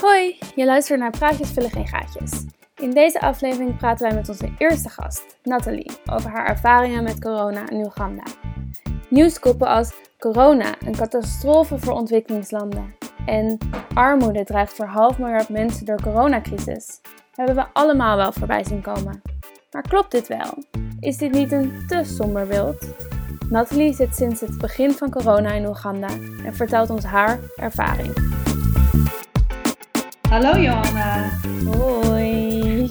Hoi, 0.00 0.38
je 0.54 0.64
luistert 0.64 1.00
naar 1.00 1.10
Praatjes 1.10 1.50
vullen 1.50 1.70
geen 1.70 1.86
gaatjes. 1.86 2.44
In 2.76 2.90
deze 2.90 3.20
aflevering 3.20 3.76
praten 3.76 4.06
wij 4.08 4.16
met 4.16 4.28
onze 4.28 4.52
eerste 4.58 4.88
gast, 4.88 5.38
Nathalie, 5.42 5.90
over 6.12 6.30
haar 6.30 6.46
ervaringen 6.46 7.02
met 7.02 7.20
corona 7.20 7.68
in 7.68 7.84
Oeganda. 7.84 8.22
Nieuwskoppen 9.08 9.66
als 9.66 9.92
corona, 10.18 10.74
een 10.86 10.96
catastrofe 10.96 11.78
voor 11.78 11.92
ontwikkelingslanden 11.92 12.94
en 13.26 13.58
armoede 13.94 14.44
dreigt 14.44 14.74
voor 14.74 14.86
half 14.86 15.18
miljard 15.18 15.48
mensen 15.48 15.86
door 15.86 16.02
coronacrisis, 16.02 17.00
hebben 17.34 17.54
we 17.54 17.66
allemaal 17.72 18.16
wel 18.16 18.32
voorbij 18.32 18.64
zien 18.64 18.82
komen. 18.82 19.22
Maar 19.70 19.82
klopt 19.82 20.10
dit 20.10 20.28
wel? 20.28 20.64
Is 21.00 21.16
dit 21.16 21.32
niet 21.32 21.52
een 21.52 21.84
te 21.88 22.04
somber 22.04 22.46
beeld? 22.46 22.86
Nathalie 23.48 23.94
zit 23.94 24.14
sinds 24.14 24.40
het 24.40 24.58
begin 24.58 24.92
van 24.92 25.10
corona 25.10 25.52
in 25.52 25.66
Oeganda 25.66 26.08
en 26.44 26.54
vertelt 26.54 26.90
ons 26.90 27.04
haar 27.04 27.38
ervaring. 27.56 28.48
Hallo 30.30 30.60
Johanna. 30.60 31.28
Hoi. 31.64 32.88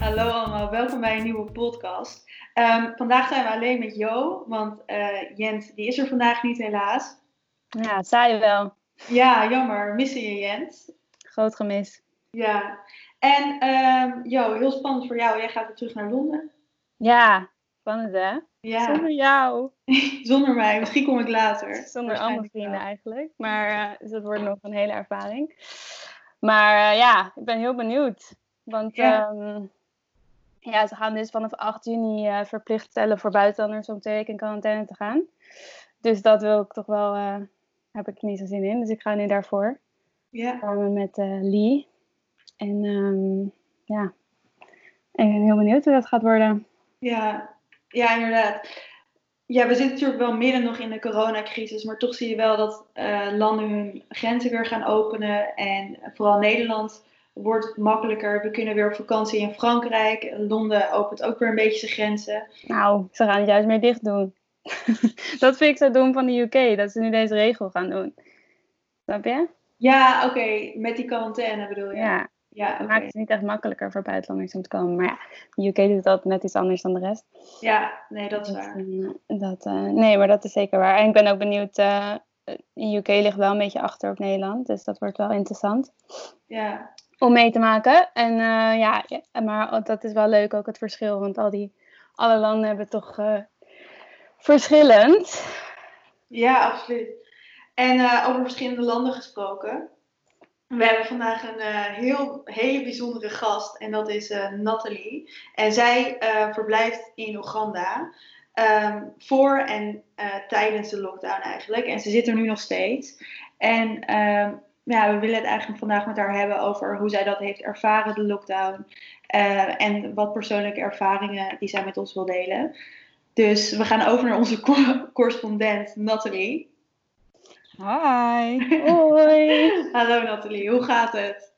Hallo 0.00 0.22
allemaal, 0.22 0.70
welkom 0.70 1.00
bij 1.00 1.16
een 1.16 1.22
nieuwe 1.22 1.52
podcast. 1.52 2.30
Ehm, 2.54 2.92
vandaag 2.96 3.28
zijn 3.28 3.44
we 3.44 3.50
alleen 3.50 3.78
met 3.78 3.96
Jo, 3.96 4.44
want 4.46 4.82
uh, 4.86 5.36
Jens 5.36 5.74
die 5.74 5.86
is 5.86 5.98
er 5.98 6.06
vandaag 6.06 6.42
niet 6.42 6.58
helaas. 6.58 7.16
Ja, 7.68 8.02
saai 8.02 8.38
wel. 8.38 8.74
Ja, 9.08 9.48
jammer. 9.50 9.94
Missen 9.94 10.20
je 10.20 10.34
Jens? 10.38 10.92
Groot 11.18 11.56
gemis. 11.56 12.02
Ja. 12.30 12.78
En 13.18 13.68
um, 13.68 14.28
Jo, 14.28 14.54
heel 14.54 14.72
spannend 14.72 15.06
voor 15.06 15.16
jou. 15.16 15.38
Jij 15.38 15.48
gaat 15.48 15.66
weer 15.66 15.76
terug 15.76 15.94
naar 15.94 16.10
Londen. 16.10 16.50
Ja, 16.96 17.50
spannend 17.80 18.12
hè? 18.12 18.38
Ja. 18.60 18.84
Zonder 18.84 19.12
jou. 19.12 19.70
Zonder 20.22 20.54
mij. 20.54 20.80
Misschien 20.80 21.04
kom 21.04 21.18
ik 21.18 21.28
later. 21.28 21.74
Zonder 21.74 22.18
andere 22.18 22.48
vrienden 22.48 22.80
eigenlijk. 22.80 23.30
Maar 23.36 23.70
uh, 23.70 23.98
dus 23.98 24.10
dat 24.10 24.22
wordt 24.22 24.42
nog 24.42 24.58
een 24.62 24.74
hele 24.74 24.92
ervaring. 24.92 25.54
Maar 26.38 26.92
uh, 26.92 26.98
ja, 26.98 27.32
ik 27.34 27.44
ben 27.44 27.58
heel 27.58 27.74
benieuwd. 27.74 28.34
Want 28.62 28.96
ja. 28.96 29.30
Um, 29.30 29.70
ja, 30.60 30.86
ze 30.86 30.94
gaan 30.94 31.14
dus 31.14 31.30
vanaf 31.30 31.54
8 31.54 31.84
juni 31.84 32.28
uh, 32.28 32.44
verplicht 32.44 32.90
stellen 32.90 33.18
voor 33.18 33.30
buitenlanders 33.30 33.88
om 33.88 34.00
twee 34.00 34.14
weken 34.14 34.32
in 34.32 34.38
quarantaine 34.38 34.84
te 34.84 34.94
gaan. 34.94 35.22
Dus 36.00 36.22
dat 36.22 36.42
wil 36.42 36.60
ik 36.60 36.72
toch 36.72 36.86
wel, 36.86 37.16
uh, 37.16 37.36
heb 37.92 38.08
ik 38.08 38.22
niet 38.22 38.38
zo 38.38 38.46
zin 38.46 38.64
in. 38.64 38.80
Dus 38.80 38.88
ik 38.88 39.00
ga 39.00 39.14
nu 39.14 39.26
daarvoor. 39.26 39.78
Ja. 40.30 40.58
Samen 40.60 40.92
met 40.92 41.16
Lee. 41.42 41.86
En 42.56 42.84
um, 42.84 43.52
ja, 43.84 44.12
ik 45.12 45.24
ben 45.24 45.42
heel 45.42 45.56
benieuwd 45.56 45.84
hoe 45.84 45.92
dat 45.92 46.06
gaat 46.06 46.22
worden. 46.22 46.66
Ja, 46.98 47.50
ja 47.88 48.14
inderdaad. 48.14 48.68
Ja, 49.48 49.66
we 49.66 49.74
zitten 49.74 49.92
natuurlijk 49.92 50.18
wel 50.18 50.36
midden 50.36 50.62
nog 50.62 50.78
in 50.78 50.90
de 50.90 50.98
coronacrisis, 50.98 51.84
maar 51.84 51.98
toch 51.98 52.14
zie 52.14 52.28
je 52.28 52.36
wel 52.36 52.56
dat 52.56 52.86
uh, 52.94 53.28
landen 53.36 53.70
hun 53.70 54.04
grenzen 54.08 54.50
weer 54.50 54.66
gaan 54.66 54.84
openen. 54.84 55.54
En 55.54 55.98
vooral 56.14 56.38
Nederland 56.38 57.04
wordt 57.32 57.76
makkelijker. 57.76 58.42
We 58.42 58.50
kunnen 58.50 58.74
weer 58.74 58.86
op 58.86 58.94
vakantie 58.94 59.40
in 59.40 59.52
Frankrijk. 59.52 60.34
Londen 60.36 60.92
opent 60.92 61.22
ook 61.22 61.38
weer 61.38 61.48
een 61.48 61.54
beetje 61.54 61.78
zijn 61.78 61.92
grenzen. 61.92 62.46
Nou, 62.66 63.06
ze 63.12 63.24
gaan 63.24 63.38
het 63.38 63.48
juist 63.48 63.66
meer 63.66 63.80
dicht 63.80 64.04
doen. 64.04 64.34
dat 65.38 65.56
vind 65.56 65.70
ik 65.70 65.76
zo 65.76 65.90
dom 65.90 66.12
van 66.12 66.26
de 66.26 66.38
UK, 66.38 66.76
dat 66.76 66.90
ze 66.90 67.00
nu 67.00 67.10
deze 67.10 67.34
regel 67.34 67.70
gaan 67.70 67.90
doen. 67.90 68.14
Snap 69.04 69.24
je? 69.24 69.48
Ja, 69.76 70.24
oké. 70.24 70.38
Okay. 70.38 70.74
Met 70.76 70.96
die 70.96 71.04
quarantaine 71.04 71.68
bedoel 71.68 71.90
je? 71.90 71.96
Ja. 71.96 72.28
Ja, 72.58 72.72
okay. 72.72 72.86
maakt 72.86 73.04
het 73.04 73.14
niet 73.14 73.30
echt 73.30 73.42
makkelijker 73.42 73.90
voor 73.90 74.02
buitenlanders 74.02 74.54
om 74.54 74.62
te 74.62 74.68
komen. 74.68 74.96
Maar 74.96 75.04
ja, 75.04 75.18
de 75.54 75.68
UK 75.68 75.76
doet 75.76 76.04
dat 76.04 76.24
net 76.24 76.42
iets 76.42 76.54
anders 76.54 76.82
dan 76.82 76.94
de 76.94 77.00
rest. 77.00 77.24
Ja, 77.60 77.92
nee, 78.08 78.28
dat 78.28 78.46
is 78.46 78.52
waar. 78.52 78.84
Dat, 79.26 79.40
dat, 79.40 79.66
uh, 79.66 79.82
nee, 79.82 80.18
maar 80.18 80.26
dat 80.26 80.44
is 80.44 80.52
zeker 80.52 80.78
waar. 80.78 80.96
En 80.96 81.06
ik 81.06 81.12
ben 81.12 81.26
ook 81.26 81.38
benieuwd, 81.38 81.78
uh, 81.78 82.14
de 82.44 82.96
UK 82.96 83.08
ligt 83.08 83.36
wel 83.36 83.50
een 83.50 83.58
beetje 83.58 83.80
achter 83.80 84.10
op 84.10 84.18
Nederland. 84.18 84.66
Dus 84.66 84.84
dat 84.84 84.98
wordt 84.98 85.16
wel 85.16 85.30
interessant. 85.30 85.92
Ja. 86.46 86.94
Om 87.18 87.32
mee 87.32 87.50
te 87.50 87.58
maken. 87.58 88.10
En 88.12 88.32
uh, 88.32 88.78
ja, 88.78 89.04
ja, 89.06 89.40
maar 89.40 89.82
dat 89.82 90.04
is 90.04 90.12
wel 90.12 90.28
leuk 90.28 90.54
ook 90.54 90.66
het 90.66 90.78
verschil. 90.78 91.20
Want 91.20 91.38
al 91.38 91.50
die, 91.50 91.74
alle 92.14 92.38
landen 92.38 92.66
hebben 92.66 92.88
toch 92.88 93.18
verschillend. 94.38 95.44
Ja, 96.26 96.70
absoluut. 96.70 97.08
En 97.74 98.00
over 98.00 98.42
verschillende 98.42 98.82
landen 98.82 99.12
gesproken. 99.12 99.88
We 100.68 100.84
hebben 100.84 101.06
vandaag 101.06 101.42
een 101.42 101.58
uh, 101.58 101.84
heel, 101.84 102.40
hele 102.44 102.82
bijzondere 102.82 103.28
gast 103.28 103.76
en 103.76 103.90
dat 103.90 104.08
is 104.08 104.30
uh, 104.30 104.50
Nathalie. 104.50 105.30
En 105.54 105.72
zij 105.72 106.16
uh, 106.20 106.52
verblijft 106.52 107.12
in 107.14 107.36
Oeganda 107.36 108.12
um, 108.54 109.12
voor 109.18 109.58
en 109.58 110.02
tijdens 110.48 110.90
de 110.90 111.00
lockdown 111.00 111.40
eigenlijk. 111.40 111.86
En 111.86 112.00
ze 112.00 112.10
zit 112.10 112.28
er 112.28 112.34
nu 112.34 112.46
nog 112.46 112.60
steeds. 112.60 113.22
En 113.58 114.14
um, 114.14 114.62
ja, 114.82 115.12
we 115.14 115.18
willen 115.18 115.36
het 115.36 115.44
eigenlijk 115.44 115.78
vandaag 115.78 116.06
met 116.06 116.16
haar 116.16 116.38
hebben 116.38 116.60
over 116.60 116.98
hoe 116.98 117.10
zij 117.10 117.24
dat 117.24 117.38
heeft 117.38 117.60
ervaren, 117.60 118.14
de 118.14 118.24
lockdown. 118.24 118.86
en 119.76 120.14
wat 120.14 120.32
persoonlijke 120.32 120.80
ervaringen 120.80 121.56
die 121.58 121.68
zij 121.68 121.84
met 121.84 121.96
ons 121.96 122.14
wil 122.14 122.24
delen. 122.24 122.76
Dus 123.32 123.76
we 123.76 123.84
gaan 123.84 124.08
over 124.08 124.28
naar 124.28 124.38
onze 124.38 124.60
co 124.60 124.74
correspondent 125.12 125.96
Nathalie. 125.96 126.70
Hi. 127.78 128.58
Hoi. 128.86 129.70
Hallo 129.92 130.22
Nathalie, 130.22 130.70
hoe 130.70 130.82
gaat 130.82 131.12
het? 131.12 131.52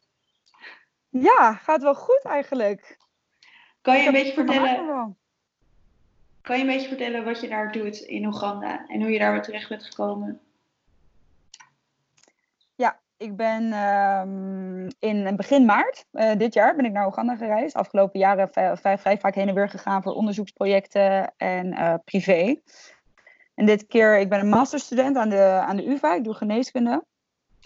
Ja, 1.08 1.54
gaat 1.54 1.82
wel 1.82 1.94
goed 1.94 2.20
eigenlijk. 2.22 2.98
Kan 3.82 3.98
je, 3.98 4.06
een 4.06 4.12
beetje 4.12 4.32
vertellen, 4.32 5.16
kan 6.42 6.56
je 6.56 6.62
een 6.62 6.68
beetje 6.68 6.88
vertellen 6.88 7.24
wat 7.24 7.40
je 7.40 7.48
daar 7.48 7.72
doet 7.72 7.96
in 7.96 8.26
Oeganda 8.26 8.86
en 8.86 9.00
hoe 9.00 9.10
je 9.10 9.18
daar 9.18 9.32
weer 9.32 9.42
terecht 9.42 9.68
bent 9.68 9.84
gekomen? 9.84 10.40
Ja, 12.74 13.00
ik 13.16 13.36
ben 13.36 13.72
um, 13.72 14.88
in 14.98 15.36
begin 15.36 15.64
maart 15.64 16.04
uh, 16.12 16.36
dit 16.36 16.54
jaar 16.54 16.76
ben 16.76 16.84
ik 16.84 16.92
naar 16.92 17.06
Oeganda 17.06 17.36
gereisd. 17.36 17.74
Afgelopen 17.76 18.20
jaren 18.20 18.48
vrij, 18.52 18.98
vrij 18.98 19.18
vaak 19.18 19.34
heen 19.34 19.48
en 19.48 19.54
weer 19.54 19.68
gegaan 19.68 20.02
voor 20.02 20.14
onderzoeksprojecten 20.14 21.32
en 21.36 21.66
uh, 21.66 21.94
privé. 22.04 22.60
En 23.54 23.66
dit 23.66 23.86
keer, 23.86 24.18
ik 24.18 24.28
ben 24.28 24.40
een 24.40 24.48
masterstudent 24.48 25.16
aan 25.16 25.28
de, 25.28 25.42
aan 25.42 25.76
de 25.76 25.88
UvA, 25.88 26.14
ik 26.14 26.24
doe 26.24 26.34
geneeskunde. 26.34 27.04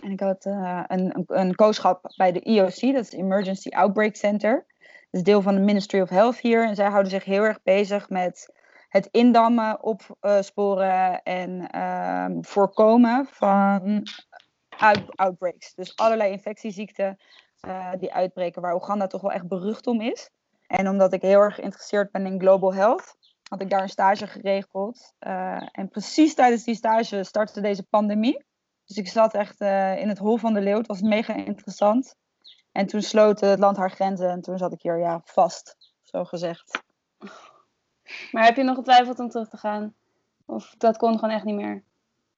En 0.02 0.10
ik 0.10 0.20
had 0.20 0.46
uh, 0.46 0.82
een, 0.86 1.24
een, 1.26 1.54
co-schap 1.54 2.12
bij 2.16 2.32
de 2.32 2.40
EOC, 2.40 2.80
dat 2.80 3.04
is 3.04 3.12
Emergency 3.12 3.68
Outbreak 3.68 4.16
Center. 4.16 4.66
Dat 4.78 5.20
is 5.20 5.22
deel 5.22 5.42
van 5.42 5.54
de 5.54 5.60
Ministry 5.60 6.00
of 6.00 6.08
Health 6.08 6.38
hier. 6.38 6.66
En 6.66 6.74
zij 6.74 6.88
houden 6.88 7.10
zich 7.10 7.24
heel 7.24 7.42
erg 7.42 7.62
bezig 7.62 8.08
met 8.08 8.52
het 8.88 9.08
indammen, 9.10 9.82
opsporen 9.82 11.22
en 11.22 11.68
uh, 11.74 12.26
voorkomen 12.40 13.26
van 13.30 14.02
out, 14.68 15.16
outbreaks. 15.16 15.74
Dus 15.74 15.96
allerlei 15.96 16.32
infectieziekten 16.32 17.16
uh, 17.66 17.92
die 17.98 18.12
uitbreken, 18.12 18.62
waar 18.62 18.74
Oeganda 18.74 19.06
toch 19.06 19.20
wel 19.20 19.32
echt 19.32 19.48
berucht 19.48 19.86
om 19.86 20.00
is. 20.00 20.30
En 20.66 20.88
omdat 20.88 21.12
ik 21.12 21.22
heel 21.22 21.40
erg 21.40 21.54
geïnteresseerd 21.54 22.10
ben 22.10 22.26
in 22.26 22.40
global 22.40 22.74
health, 22.74 23.16
had 23.48 23.60
ik 23.60 23.70
daar 23.70 23.82
een 23.82 23.88
stage 23.88 24.26
geregeld. 24.26 25.14
Uh, 25.26 25.68
en 25.72 25.88
precies 25.88 26.34
tijdens 26.34 26.64
die 26.64 26.74
stage 26.74 27.24
startte 27.24 27.60
deze 27.60 27.82
pandemie. 27.82 28.44
Dus 28.84 28.96
ik 28.96 29.08
zat 29.08 29.34
echt 29.34 29.60
uh, 29.60 29.98
in 29.98 30.08
het 30.08 30.18
hol 30.18 30.36
van 30.36 30.54
de 30.54 30.60
leeuw. 30.60 30.78
Het 30.78 30.86
was 30.86 31.00
mega 31.00 31.34
interessant. 31.34 32.16
En 32.72 32.86
toen 32.86 33.02
sloot 33.02 33.40
het 33.40 33.58
land 33.58 33.76
haar 33.76 33.90
grenzen 33.90 34.30
en 34.30 34.40
toen 34.40 34.58
zat 34.58 34.72
ik 34.72 34.82
hier 34.82 34.98
ja, 34.98 35.20
vast, 35.24 35.76
zo 36.02 36.24
gezegd. 36.24 36.82
Maar 38.32 38.44
heb 38.44 38.56
je 38.56 38.62
nog 38.62 38.76
getwijfeld 38.76 39.18
om 39.18 39.28
terug 39.28 39.48
te 39.48 39.56
gaan? 39.56 39.94
Of 40.46 40.74
dat 40.78 40.96
kon 40.96 41.18
gewoon 41.18 41.34
echt 41.34 41.44
niet 41.44 41.54
meer? 41.54 41.84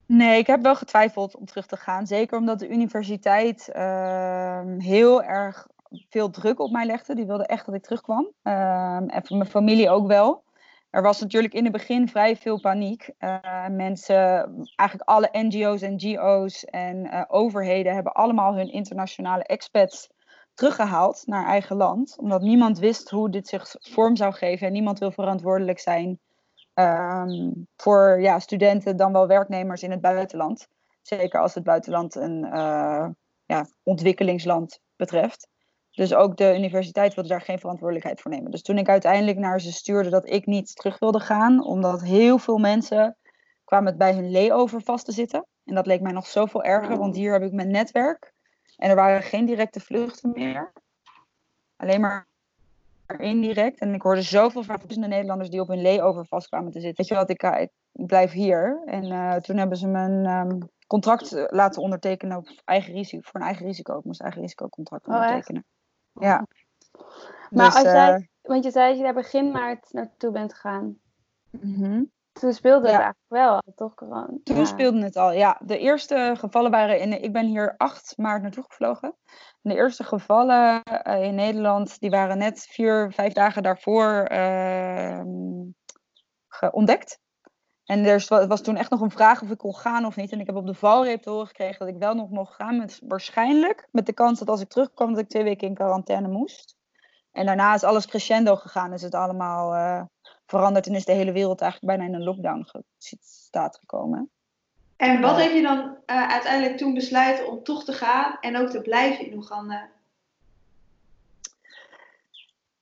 Nee, 0.05 0.37
ik 0.37 0.47
heb 0.47 0.61
wel 0.61 0.75
getwijfeld 0.75 1.35
om 1.35 1.45
terug 1.45 1.65
te 1.65 1.77
gaan. 1.77 2.07
Zeker 2.07 2.37
omdat 2.37 2.59
de 2.59 2.69
universiteit 2.69 3.69
uh, 3.75 4.61
heel 4.77 5.23
erg 5.23 5.67
veel 6.09 6.29
druk 6.29 6.59
op 6.59 6.71
mij 6.71 6.85
legde. 6.85 7.15
Die 7.15 7.25
wilde 7.25 7.45
echt 7.45 7.65
dat 7.65 7.75
ik 7.75 7.83
terugkwam. 7.83 8.31
en 8.41 9.21
voor 9.25 9.37
mijn 9.37 9.49
familie 9.49 9.89
ook 9.89 10.07
wel. 10.07 10.43
Er 10.97 11.03
was 11.03 11.21
natuurlijk 11.21 11.53
in 11.53 11.63
het 11.63 11.73
begin 11.73 12.09
vrij 12.09 12.35
veel 12.35 12.59
paniek. 12.59 13.09
Uh, 13.19 13.67
mensen, 13.67 14.15
eigenlijk 14.75 15.09
alle 15.09 15.29
NGO's 15.31 15.81
en 15.81 16.01
GO's 16.01 16.65
en 16.65 17.05
uh, 17.05 17.23
overheden 17.27 17.93
hebben 17.93 18.13
allemaal 18.13 18.55
hun 18.55 18.71
internationale 18.71 19.43
expats 19.43 20.09
teruggehaald 20.53 21.23
naar 21.25 21.45
eigen 21.45 21.75
land. 21.75 22.17
Omdat 22.19 22.41
niemand 22.41 22.79
wist 22.79 23.09
hoe 23.09 23.29
dit 23.29 23.47
zich 23.47 23.75
vorm 23.79 24.15
zou 24.15 24.33
geven 24.33 24.67
en 24.67 24.73
niemand 24.73 24.99
wil 24.99 25.11
verantwoordelijk 25.11 25.79
zijn 25.79 26.19
um, 26.73 27.67
voor 27.75 28.21
ja, 28.21 28.39
studenten, 28.39 28.97
dan 28.97 29.11
wel 29.11 29.27
werknemers 29.27 29.83
in 29.83 29.91
het 29.91 30.01
buitenland. 30.01 30.67
Zeker 31.01 31.41
als 31.41 31.53
het 31.53 31.63
buitenland 31.63 32.15
een 32.15 32.45
uh, 32.45 33.07
ja, 33.45 33.65
ontwikkelingsland 33.83 34.79
betreft. 34.95 35.47
Dus 35.97 36.13
ook 36.13 36.37
de 36.37 36.55
universiteit 36.55 37.13
wilde 37.13 37.29
daar 37.29 37.41
geen 37.41 37.59
verantwoordelijkheid 37.59 38.21
voor 38.21 38.31
nemen. 38.31 38.51
Dus 38.51 38.61
toen 38.61 38.77
ik 38.77 38.89
uiteindelijk 38.89 39.37
naar 39.37 39.61
ze 39.61 39.71
stuurde 39.71 40.09
dat 40.09 40.29
ik 40.29 40.45
niet 40.45 40.75
terug 40.75 40.99
wilde 40.99 41.19
gaan, 41.19 41.63
omdat 41.65 42.01
heel 42.01 42.37
veel 42.37 42.57
mensen 42.57 43.17
kwamen 43.65 43.97
bij 43.97 44.13
hun 44.13 44.31
layover 44.31 44.81
vast 44.81 45.05
te 45.05 45.11
zitten. 45.11 45.45
En 45.65 45.75
dat 45.75 45.85
leek 45.85 46.01
mij 46.01 46.11
nog 46.11 46.27
zoveel 46.27 46.63
erger, 46.63 46.97
want 46.97 47.15
hier 47.15 47.31
heb 47.31 47.41
ik 47.41 47.51
mijn 47.51 47.71
netwerk. 47.71 48.33
En 48.75 48.89
er 48.89 48.95
waren 48.95 49.23
geen 49.23 49.45
directe 49.45 49.79
vluchten 49.79 50.31
meer. 50.33 50.73
Alleen 51.75 52.01
maar 52.01 52.27
indirect. 53.17 53.79
En 53.79 53.93
ik 53.93 54.01
hoorde 54.01 54.21
zoveel 54.21 54.63
van 54.63 54.79
de 54.87 55.07
Nederlanders 55.07 55.49
die 55.49 55.61
op 55.61 55.67
hun 55.67 55.81
layover 55.81 56.25
vast 56.25 56.47
kwamen 56.47 56.71
te 56.71 56.79
zitten. 56.79 56.97
Weet 56.97 57.07
je 57.07 57.15
wat, 57.15 57.29
ik, 57.29 57.69
ik 57.91 58.05
blijf 58.05 58.31
hier. 58.31 58.81
En 58.85 59.05
uh, 59.05 59.35
toen 59.35 59.57
hebben 59.57 59.77
ze 59.77 59.87
een 59.87 60.25
um, 60.25 60.69
contract 60.87 61.47
laten 61.49 61.81
ondertekenen 61.81 62.37
op 62.37 62.61
eigen 62.65 62.93
risico, 62.93 63.21
voor 63.29 63.39
een 63.39 63.45
eigen 63.45 63.65
risico. 63.65 63.97
Ik 63.97 64.03
moest 64.03 64.21
eigen 64.21 64.41
risicocontract 64.41 65.07
Oh, 65.07 65.13
ondertekenen. 65.13 65.65
Ja. 66.19 66.45
Maar 67.49 67.65
Dus, 67.65 67.75
als 67.75 67.83
jij, 67.83 68.13
eh, 68.13 68.21
want 68.41 68.63
je 68.63 68.71
zei 68.71 68.87
dat 68.87 68.97
je 68.97 69.03
daar 69.03 69.13
begin 69.13 69.51
maart 69.51 69.93
naartoe 69.93 70.31
bent 70.31 70.53
gegaan. 70.53 70.99
mhm. 71.49 72.03
Toen 72.31 72.53
speelde 72.53 72.87
het 72.87 73.01
eigenlijk 73.01 73.25
wel, 73.27 73.49
al, 73.49 73.73
toch? 73.75 73.93
Corona. 73.93 74.29
Toen 74.43 74.57
Ja. 74.57 74.65
speelde 74.65 75.03
het 75.03 75.15
al, 75.15 75.31
ja. 75.31 75.61
De 75.65 75.77
eerste 75.77 76.33
gevallen 76.37 76.71
waren 76.71 76.99
in. 76.99 77.23
Ik 77.23 77.33
ben 77.33 77.45
hier 77.45 77.73
8 77.77 78.13
maart 78.17 78.41
naartoe 78.41 78.63
gevlogen. 78.67 79.15
En 79.61 79.69
de 79.71 79.75
eerste 79.75 80.03
gevallen 80.03 80.83
eh, 80.83 81.23
in 81.23 81.35
Nederland, 81.35 81.99
die 81.99 82.09
waren 82.09 82.37
net 82.37 82.59
vier, 82.69 83.11
vijf 83.11 83.33
dagen 83.33 83.63
daarvoor 83.63 84.23
ehm, 84.23 85.63
ontdekt. 86.71 87.19
En 87.87 88.05
er 88.05 88.47
was- 88.47 88.61
toen 88.61 88.75
echt 88.75 88.89
nog 88.89 89.01
een 89.01 89.11
vraag 89.11 89.41
of 89.41 89.49
ik 89.49 89.57
kon 89.57 89.75
gaan 89.75 90.05
of 90.05 90.15
niet. 90.15 90.31
En 90.31 90.39
ik 90.39 90.45
heb 90.45 90.55
op 90.55 90.67
de 90.67 90.73
valreep 90.73 91.21
te 91.21 91.29
horen 91.29 91.47
gekregen 91.47 91.79
dat 91.79 91.87
ik 91.87 91.99
wel 92.01 92.13
nog 92.13 92.29
mocht 92.29 92.53
gaan. 92.53 92.77
Met, 92.77 92.99
waarschijnlijk 93.03 93.87
met 93.91 94.05
de 94.05 94.13
kans 94.13 94.39
dat 94.39 94.49
als 94.49 94.61
ik 94.61 94.69
terugkwam, 94.69 95.09
dat 95.09 95.23
ik 95.23 95.29
twee 95.29 95.43
weken 95.43 95.67
in 95.67 95.73
quarantaine 95.73 96.27
moest. 96.27 96.75
En 97.31 97.45
daarna 97.45 97.73
is 97.73 97.83
alles 97.83 98.07
crescendo 98.07 98.55
gegaan. 98.55 98.93
Is 98.93 99.01
het 99.01 99.15
allemaal 99.15 99.73
eh, 99.73 100.01
veranderd 100.45 100.87
en 100.87 100.95
is 100.95 101.05
de 101.05 101.11
hele 101.11 101.31
wereld 101.31 101.61
eigenlijk 101.61 101.97
bijna 101.97 102.13
in 102.13 102.19
een 102.19 102.27
lockdown 102.27 102.67
staat 103.21 103.77
gekomen. 103.77 104.31
En 104.97 105.21
wat 105.21 105.41
heb 105.41 105.51
je 105.51 105.61
dan 105.61 105.95
eh, 106.05 106.29
uiteindelijk 106.29 106.77
toen 106.77 106.93
besluiten 106.93 107.47
om 107.47 107.63
toch 107.63 107.83
te 107.83 107.93
gaan 107.93 108.37
en 108.41 108.57
ook 108.57 108.69
te 108.69 108.81
blijven 108.81 109.25
in 109.25 109.33
Oeganda? 109.33 109.89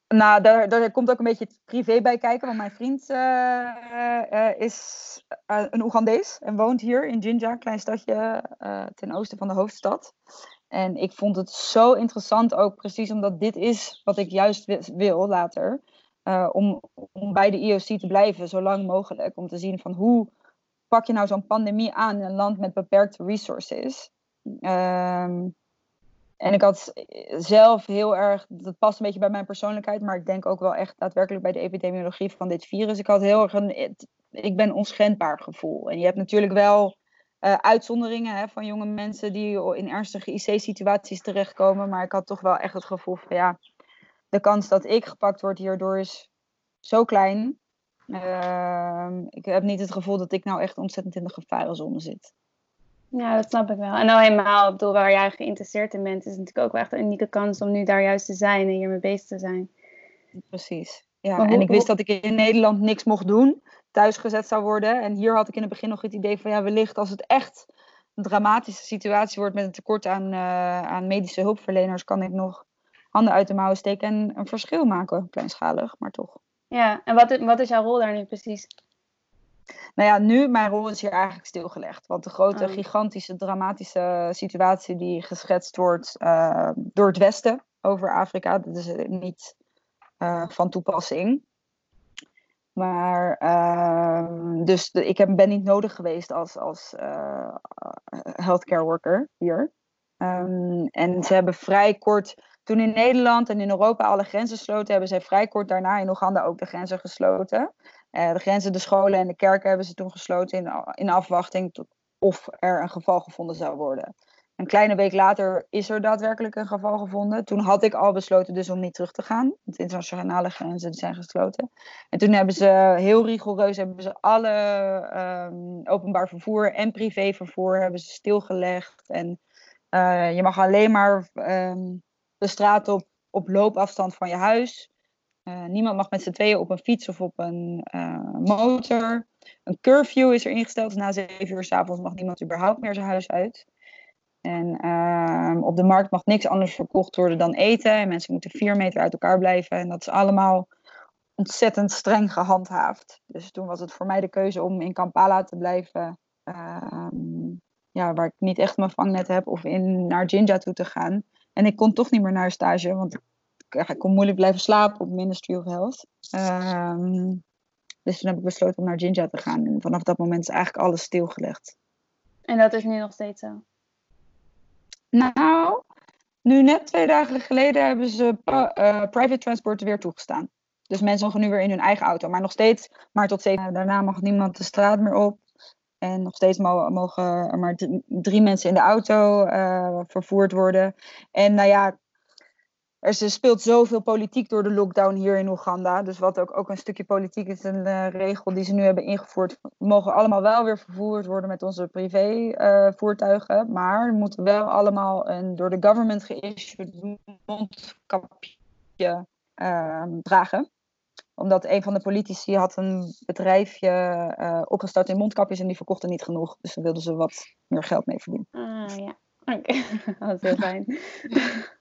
Nou, 0.08 0.42
daar, 0.42 0.92
komt 0.92 1.10
ook 1.10 1.20
een 1.20 1.26
beetje 1.26 1.46
het 1.46 1.60
privé 1.66 2.02
bij 2.02 2.18
kijken. 2.18 2.48
Want 2.48 2.60
mijn 2.60 2.72
vriend 2.72 3.10
eh, 3.10 4.50
eh, 4.50 4.60
is 4.60 5.24
eh, 5.46 5.66
een 5.70 5.82
Oegandees 5.82 6.40
en 6.40 6.56
woont 6.56 6.82
hier 6.82 7.08
in 7.08 7.20
Jinja, 7.20 7.52
een 7.52 7.60
klein 7.60 7.80
stadje 7.80 8.44
ten 8.96 9.16
oosten 9.16 9.38
van 9.38 9.48
de 9.48 9.54
hoofdstad. 9.54 10.14
En 10.68 10.96
ik 10.96 11.12
vond 11.12 11.36
het 11.36 11.50
zo 11.50 11.94
interessant 11.94 12.56
ook 12.56 12.76
precies 12.76 13.12
omdat 13.12 13.40
dit 13.40 13.56
is 13.56 14.02
wat 14.04 14.18
ik 14.18 14.32
juist 14.32 14.66
wi- 14.66 14.96
wil 14.96 15.28
later. 15.28 15.82
om, 16.52 16.82
om 17.12 17.34
bij 17.34 17.52
de 17.52 17.60
IOC 17.60 18.00
te 18.00 18.08
blijven, 18.08 18.48
zo 18.48 18.62
lang 18.62 18.86
mogelijk. 18.88 19.38
Om 19.38 19.48
te 19.48 19.58
zien 19.58 19.80
van 19.80 19.94
hoe 19.94 20.30
pak 20.88 21.06
je 21.06 21.14
nou 21.14 21.28
zo'n 21.28 21.46
pandemie 21.46 21.94
aan 21.94 22.16
in 22.16 22.26
een 22.26 22.36
land 22.36 22.60
met 22.60 22.74
beperkte 22.74 23.24
resources. 23.24 24.12
Ehm, 24.60 25.48
en 26.38 26.54
ik 26.54 26.62
had 26.62 26.94
zelf 27.38 27.86
heel 27.86 28.16
erg, 28.16 28.46
dat 28.50 28.78
past 28.78 29.00
een 29.00 29.06
beetje 29.06 29.20
bij 29.20 29.30
mijn 29.30 29.46
persoonlijkheid, 29.46 30.02
maar 30.02 30.16
ik 30.16 30.26
denk 30.26 30.46
ook 30.46 30.60
wel 30.60 30.76
echt 30.76 30.94
daadwerkelijk 30.98 31.44
bij 31.44 31.52
de 31.52 31.60
epidemiologie 31.60 32.32
van 32.32 32.48
dit 32.48 32.66
virus. 32.66 33.00
Ik 33.00 33.08
had 33.08 33.22
heel 33.22 33.42
erg 33.42 33.54
een, 33.54 33.96
ik 34.30 34.56
ben 34.56 34.72
onschendbaar 34.72 35.40
gevoel. 35.40 35.90
En 35.90 36.00
je 36.00 36.06
hebt 36.06 36.18
natuurlijk 36.18 36.54
wel 36.54 36.98
eh, 37.40 37.54
uitzonderingen 37.54 38.36
hè, 38.36 38.48
van 38.48 38.66
jonge 38.66 38.86
mensen 38.86 39.34
die 39.34 39.76
in 39.76 39.90
ernstige 39.90 40.32
IC-situaties 40.32 41.22
terechtkomen, 41.22 41.90
maar 41.90 42.04
ik 42.04 42.12
had 42.12 42.26
toch 42.26 42.42
wel 42.42 42.56
echt 42.56 42.74
het 42.74 42.86
gevoel 42.86 43.16
van 43.16 43.36
ja, 43.36 43.60
de 44.30 44.40
kans 44.40 44.68
dat 44.68 44.86
ik 44.86 45.06
gepakt 45.06 45.42
word 45.42 45.58
hierdoor 45.58 46.00
is 46.00 46.30
zo 46.80 47.04
klein. 47.04 47.60
Ehm, 48.08 49.26
ik 49.30 49.46
heb 49.46 49.64
niet 49.64 49.80
het 49.80 49.92
gevoel 49.92 50.18
dat 50.18 50.32
ik 50.32 50.44
nou 50.44 50.62
echt 50.62 50.78
ontzettend 50.78 51.16
in 51.16 51.24
de 51.24 51.34
gevarenzone 51.34 52.00
zit. 52.00 52.34
Ja, 53.18 53.36
dat 53.36 53.50
snap 53.50 53.70
ik 53.70 53.78
wel. 53.78 53.96
En 53.96 54.06
nou 54.06 54.22
helemaal, 54.22 54.66
ik 54.66 54.72
bedoel, 54.78 54.94
waar 54.94 55.12
jij 55.12 55.32
geïnteresseerd 55.32 55.94
in 55.94 56.04
bent, 56.04 56.26
is 56.26 56.38
natuurlijk 56.38 56.58
ook 56.58 56.72
wel 56.72 56.82
echt 56.82 56.94
een 56.94 57.00
unieke 57.00 57.28
kans 57.28 57.62
om 57.62 57.72
nu 57.72 57.84
daar 57.84 58.02
juist 58.02 58.26
te 58.26 58.34
zijn 58.34 58.68
en 58.68 58.74
hiermee 58.74 59.00
bezig 59.00 59.28
te 59.28 59.40
zijn. 59.40 59.70
Precies. 60.50 61.08
Ja, 61.20 61.48
en 61.48 61.62
ik 61.62 61.68
wist 61.68 61.88
dat 61.88 62.00
ik 62.00 62.08
in 62.08 62.36
Nederland 62.36 62.80
niks 62.80 63.04
mocht 63.04 63.28
doen, 63.28 63.62
thuisgezet 63.92 64.48
zou 64.48 64.64
worden. 64.64 65.02
En 65.02 65.16
hier 65.16 65.36
had 65.36 65.48
ik 65.48 65.56
in 65.56 65.62
het 65.62 65.70
begin 65.70 65.90
nog 65.90 66.02
het 66.02 66.14
idee 66.14 66.38
van 66.38 66.52
ja, 66.52 66.64
wellicht 66.64 66.98
als 66.98 67.10
het 67.10 67.26
echt 67.26 67.66
een 68.16 68.24
dramatische 68.24 68.84
situatie 68.84 69.40
wordt 69.40 69.56
met 69.56 69.66
een 69.66 69.72
tekort 69.72 70.06
aan, 70.06 70.32
eh, 70.32 70.82
aan 70.82 71.08
medische 71.08 71.42
hulpverleners, 71.42 72.04
kan 72.04 72.22
ik 72.22 72.32
nog 72.32 72.66
handen 73.10 73.34
uit 73.34 73.48
de 73.48 73.54
mouwen 73.54 73.78
steken 73.78 74.08
en 74.08 74.32
een 74.36 74.48
verschil 74.48 74.86
maken, 74.86 75.30
kleinschalig, 75.30 75.96
maar 76.00 76.12
toch. 76.12 76.38
Ja, 76.68 77.02
en 77.04 77.16
wat, 77.16 77.38
wat 77.38 77.60
is 77.60 77.70
jouw 77.70 77.84
rol 77.84 78.00
daar 78.00 78.14
nu 78.14 78.26
precies? 78.26 78.68
Nou 79.96 80.10
ja, 80.10 80.18
nu, 80.18 80.48
mijn 80.48 80.70
rol 80.70 80.90
is 80.90 81.02
hier 81.02 81.12
eigenlijk 81.12 81.46
stilgelegd. 81.46 82.08
Want 82.08 82.24
de 82.24 82.30
grote, 82.30 82.64
Oh. 82.64 82.70
gigantische, 82.72 83.36
dramatische 83.36 84.28
situatie 84.32 84.96
die 84.96 85.22
geschetst 85.24 85.76
wordt 85.76 86.18
eh, 86.18 86.70
door 86.76 87.08
het 87.08 87.18
Westen 87.18 87.64
over 87.82 88.14
Afrika, 88.14 88.60
dat 88.60 88.76
is 88.78 88.92
niet 89.08 89.56
eh, 90.18 90.50
van 90.50 90.70
toepassing. 90.70 91.44
Maar, 92.74 93.36
ehm, 93.38 94.64
dus 94.64 94.92
de- 94.92 95.08
ik 95.08 95.18
heb, 95.18 95.36
ben 95.36 95.50
niet 95.50 95.64
nodig 95.64 95.96
geweest 95.96 96.32
als, 96.32 96.58
als 96.58 96.96
eh, 96.96 97.56
healthcare 98.22 98.84
worker 98.84 99.30
hier. 99.38 99.72
Ehm, 100.18 100.86
en 100.86 101.24
ze 101.24 101.34
hebben 101.34 101.54
vrij 101.54 101.94
kort, 101.94 102.36
toen 102.64 102.80
in 102.80 102.94
Nederland 102.94 103.50
en 103.50 103.60
in 103.62 103.70
Europa 103.70 104.06
alle 104.06 104.24
grenzen 104.24 104.58
sloten, 104.58 104.92
hebben 104.92 105.08
zij 105.08 105.22
vrij 105.22 105.48
kort 105.48 105.68
daarna 105.68 105.98
in 105.98 106.10
Oeganda 106.10 106.44
ook 106.44 106.58
de 106.58 106.66
grenzen 106.66 107.00
gesloten. 107.00 107.74
Eh, 108.16 108.34
de 108.34 108.40
grenzen, 108.40 108.74
de 108.74 108.80
scholen 108.80 109.20
en 109.20 109.28
de 109.28 109.36
kerken 109.36 109.68
hebben 109.68 109.86
ze 109.86 109.94
toen 109.94 110.12
gesloten 110.12 110.58
in, 110.58 110.72
in 110.94 111.10
afwachting 111.10 111.74
tot 111.74 111.88
of 112.20 112.48
er 112.60 112.82
een 112.82 112.90
geval 112.90 113.20
gevonden 113.20 113.56
zou 113.56 113.76
worden. 113.76 114.16
Een 114.56 114.66
kleine 114.66 114.96
week 114.96 115.14
later 115.14 115.68
is 115.70 115.90
er 115.90 116.02
daadwerkelijk 116.02 116.56
een 116.56 116.68
geval 116.68 116.98
gevonden. 116.98 117.46
Toen 117.46 117.60
had 117.60 117.84
ik 117.84 117.94
al 117.94 118.12
besloten 118.12 118.54
dus 118.54 118.70
om 118.70 118.80
niet 118.80 118.94
terug 118.94 119.12
te 119.12 119.22
gaan. 119.22 119.54
De 119.64 119.78
internationale 119.78 120.50
grenzen 120.50 120.94
zijn 120.94 121.16
gesloten. 121.16 121.72
En 122.10 122.20
toen 122.20 122.34
hebben 122.34 122.56
ze 122.56 122.96
heel 122.98 123.26
rigoureus 123.26 123.78
hebben 123.78 124.04
ze 124.04 124.16
alle 124.20 124.50
ehm, 125.12 125.80
openbaar 125.84 126.28
vervoer 126.28 126.74
en 126.74 126.92
privévervoer 126.92 127.82
hebben 127.82 128.00
ze 128.00 128.10
stilgelegd. 128.10 129.04
En 129.08 129.40
eh, 129.90 130.36
je 130.36 130.44
mag 130.44 130.60
alleen 130.60 130.92
maar 130.92 131.30
ehm, 131.34 131.94
de 132.38 132.48
straat 132.48 132.88
op, 132.88 133.04
op 133.30 133.48
loopafstand 133.50 134.16
van 134.16 134.30
je 134.30 134.36
huis. 134.36 134.90
Eh, 135.46 135.66
niemand 135.66 135.96
mag 135.96 136.10
met 136.10 136.22
z'n 136.22 136.32
tweeën 136.32 136.58
op 136.58 136.70
een 136.70 136.78
fiets 136.78 137.10
of 137.10 137.22
op 137.22 137.34
een 137.36 137.82
eh, 137.84 138.34
motor. 138.40 139.28
Een 139.64 139.78
curfew 139.82 140.34
is 140.34 140.46
er 140.46 140.52
ingesteld. 140.52 140.90
Dus 140.90 140.98
na 140.98 141.12
zeven 141.12 141.56
uur 141.56 141.64
s'avonds 141.64 142.02
mag 142.02 142.14
niemand 142.14 142.44
überhaupt 142.44 142.82
meer 142.82 142.94
zijn 142.94 143.06
huis 143.06 143.28
uit. 143.28 143.66
En 144.42 144.78
ehm, 144.78 145.64
op 145.64 145.76
de 145.76 145.84
markt 145.84 146.12
mag 146.12 146.26
niks 146.26 146.48
anders 146.48 146.76
verkocht 146.76 147.16
worden 147.16 147.38
dan 147.38 147.54
eten. 147.54 147.92
En 147.92 148.08
mensen 148.08 148.32
moeten 148.32 148.50
vier 148.50 148.76
meter 148.76 149.02
uit 149.02 149.14
elkaar 149.14 149.40
blijven. 149.40 149.78
En 149.78 149.90
dat 149.90 150.02
is 150.02 150.10
allemaal 150.10 150.68
ontzettend 151.36 151.92
streng 151.92 152.34
gehandhaafd. 152.34 153.22
Dus 153.26 153.52
toen 153.52 153.68
was 153.68 153.80
het 153.80 153.92
voor 153.92 154.06
mij 154.06 154.22
de 154.22 154.30
keuze 154.30 154.64
om 154.64 154.82
in 154.82 154.94
Kampala 154.94 155.44
te 155.44 155.58
blijven. 155.58 156.20
ehm, 156.44 157.54
ja, 157.92 158.14
waar 158.14 158.26
ik 158.26 158.34
niet 158.38 158.60
echt 158.60 158.78
mijn 158.78 158.90
vangnet 158.90 159.28
heb. 159.28 159.48
Of 159.48 159.64
in, 159.64 160.08
naar 160.08 160.26
Jinja 160.26 160.58
toe 160.58 160.74
te 160.74 160.86
gaan. 160.86 161.24
En 161.54 161.66
ik 161.66 161.76
kon 161.76 161.94
toch 161.94 162.12
niet 162.12 162.22
meer 162.22 162.32
naar 162.32 162.52
stage. 162.52 162.94
Want 162.94 163.18
ik, 163.76 163.90
ik 163.90 164.00
kon 164.00 164.14
moeilijk 164.14 164.38
blijven 164.38 164.60
slapen 164.60 165.00
op 165.00 165.10
Ministry 165.10 165.56
of 165.56 165.66
Health. 165.66 166.08
Ehm, 166.30 167.34
dus 168.04 168.20
toen 168.20 168.30
heb 168.30 168.38
ik 168.38 168.44
besloten 168.44 168.78
om 168.78 168.86
naar 168.86 168.96
Jinja 168.96 169.28
te 169.28 169.38
gaan. 169.38 169.66
En 169.66 169.82
vanaf 169.82 170.04
dat 170.04 170.18
moment 170.18 170.42
is 170.42 170.50
eigenlijk 170.50 170.86
alles 170.86 171.02
stilgelegd. 171.02 171.78
En 172.42 172.58
dat 172.58 172.74
is 172.74 172.84
nu 172.84 172.98
nog 173.00 173.14
steeds 173.14 173.40
zo. 173.40 173.64
Nou, 175.10 175.82
nu 176.42 176.64
net 176.64 176.88
twee 176.88 177.08
dagen 177.08 177.40
geleden 177.40 177.86
hebben 177.86 178.10
ze 178.10 178.38
eh, 178.44 179.10
private 179.10 179.38
transport 179.38 179.82
weer 179.82 180.00
toegestaan. 180.00 180.50
Dus 180.88 181.02
mensen 181.02 181.26
mogen 181.26 181.42
nu 181.42 181.50
weer 181.50 181.62
in 181.62 181.70
hun 181.70 181.80
eigen 181.80 182.06
auto. 182.06 182.30
Maar 182.30 182.42
nog 182.42 182.52
steeds, 182.52 182.90
maar 183.12 183.28
tot 183.28 183.42
zeven 183.42 183.74
daarna 183.74 184.02
mag 184.02 184.22
niemand 184.22 184.58
de 184.58 184.64
straat 184.64 185.00
meer 185.00 185.14
op. 185.14 185.40
En 185.98 186.22
nog 186.22 186.36
steeds 186.36 186.58
mo- 186.58 186.90
mogen 186.90 187.24
er 187.24 187.60
maar 187.60 187.76
drie 188.08 188.42
mensen 188.42 188.70
in 188.70 188.76
de 188.76 188.82
auto 188.82 189.44
eh, 189.46 190.00
vervoerd 190.08 190.52
worden. 190.52 190.96
En 191.32 191.54
nou 191.54 191.68
ja, 191.68 191.98
er 193.06 193.14
speelt 193.14 193.62
zoveel 193.62 194.02
politiek 194.02 194.50
door 194.50 194.64
de 194.64 194.72
lockdown 194.72 195.16
hier 195.16 195.38
in 195.38 195.48
Oeganda. 195.48 196.02
Dus 196.02 196.20
wat 196.20 196.40
ook, 196.40 196.58
ook 196.58 196.70
een 196.70 196.78
stukje 196.78 197.04
politiek 197.04 197.48
is, 197.48 197.64
een 197.64 197.86
eh, 197.86 198.10
regel 198.10 198.54
die 198.54 198.64
ze 198.64 198.74
nu 198.74 198.82
hebben 198.82 199.04
ingevoerd. 199.04 199.58
We 199.62 199.86
mogen 199.86 200.14
allemaal 200.14 200.42
wel 200.42 200.64
weer 200.64 200.78
vervoerd 200.78 201.26
worden 201.26 201.50
met 201.50 201.64
onze 201.64 201.88
privé 201.88 202.50
eh, 202.50 202.92
voertuigen. 202.96 203.72
Maar 203.72 204.12
we 204.12 204.18
moeten 204.18 204.44
wel 204.44 204.64
allemaal 204.64 205.30
een 205.30 205.56
door 205.56 205.70
de 205.70 205.88
government 205.88 206.24
geissued 206.24 207.18
mondkapje 207.46 209.26
ehm, 209.56 210.22
dragen 210.22 210.70
omdat 211.36 211.66
een 211.66 211.84
van 211.84 211.94
de 211.94 212.00
politici 212.00 212.56
had 212.56 212.78
een 212.78 213.14
bedrijfje 213.26 213.90
eh, 214.38 214.62
opgestart 214.66 215.10
in 215.10 215.18
mondkapjes 215.18 215.60
en 215.60 215.68
die 215.68 215.76
verkochten 215.76 216.10
niet 216.10 216.24
genoeg. 216.24 216.58
Dus 216.62 216.74
daar 216.74 216.84
wilden 216.84 217.02
ze 217.02 217.16
wat 217.16 217.56
meer 217.68 217.84
geld 217.84 218.06
mee 218.06 218.20
verdienen. 218.20 218.48
Ah, 218.52 218.98
ja. 218.98 219.18
Oké, 219.46 219.84
dat 220.20 220.34
is 220.34 220.42
heel 220.42 220.56
fijn. 220.56 220.86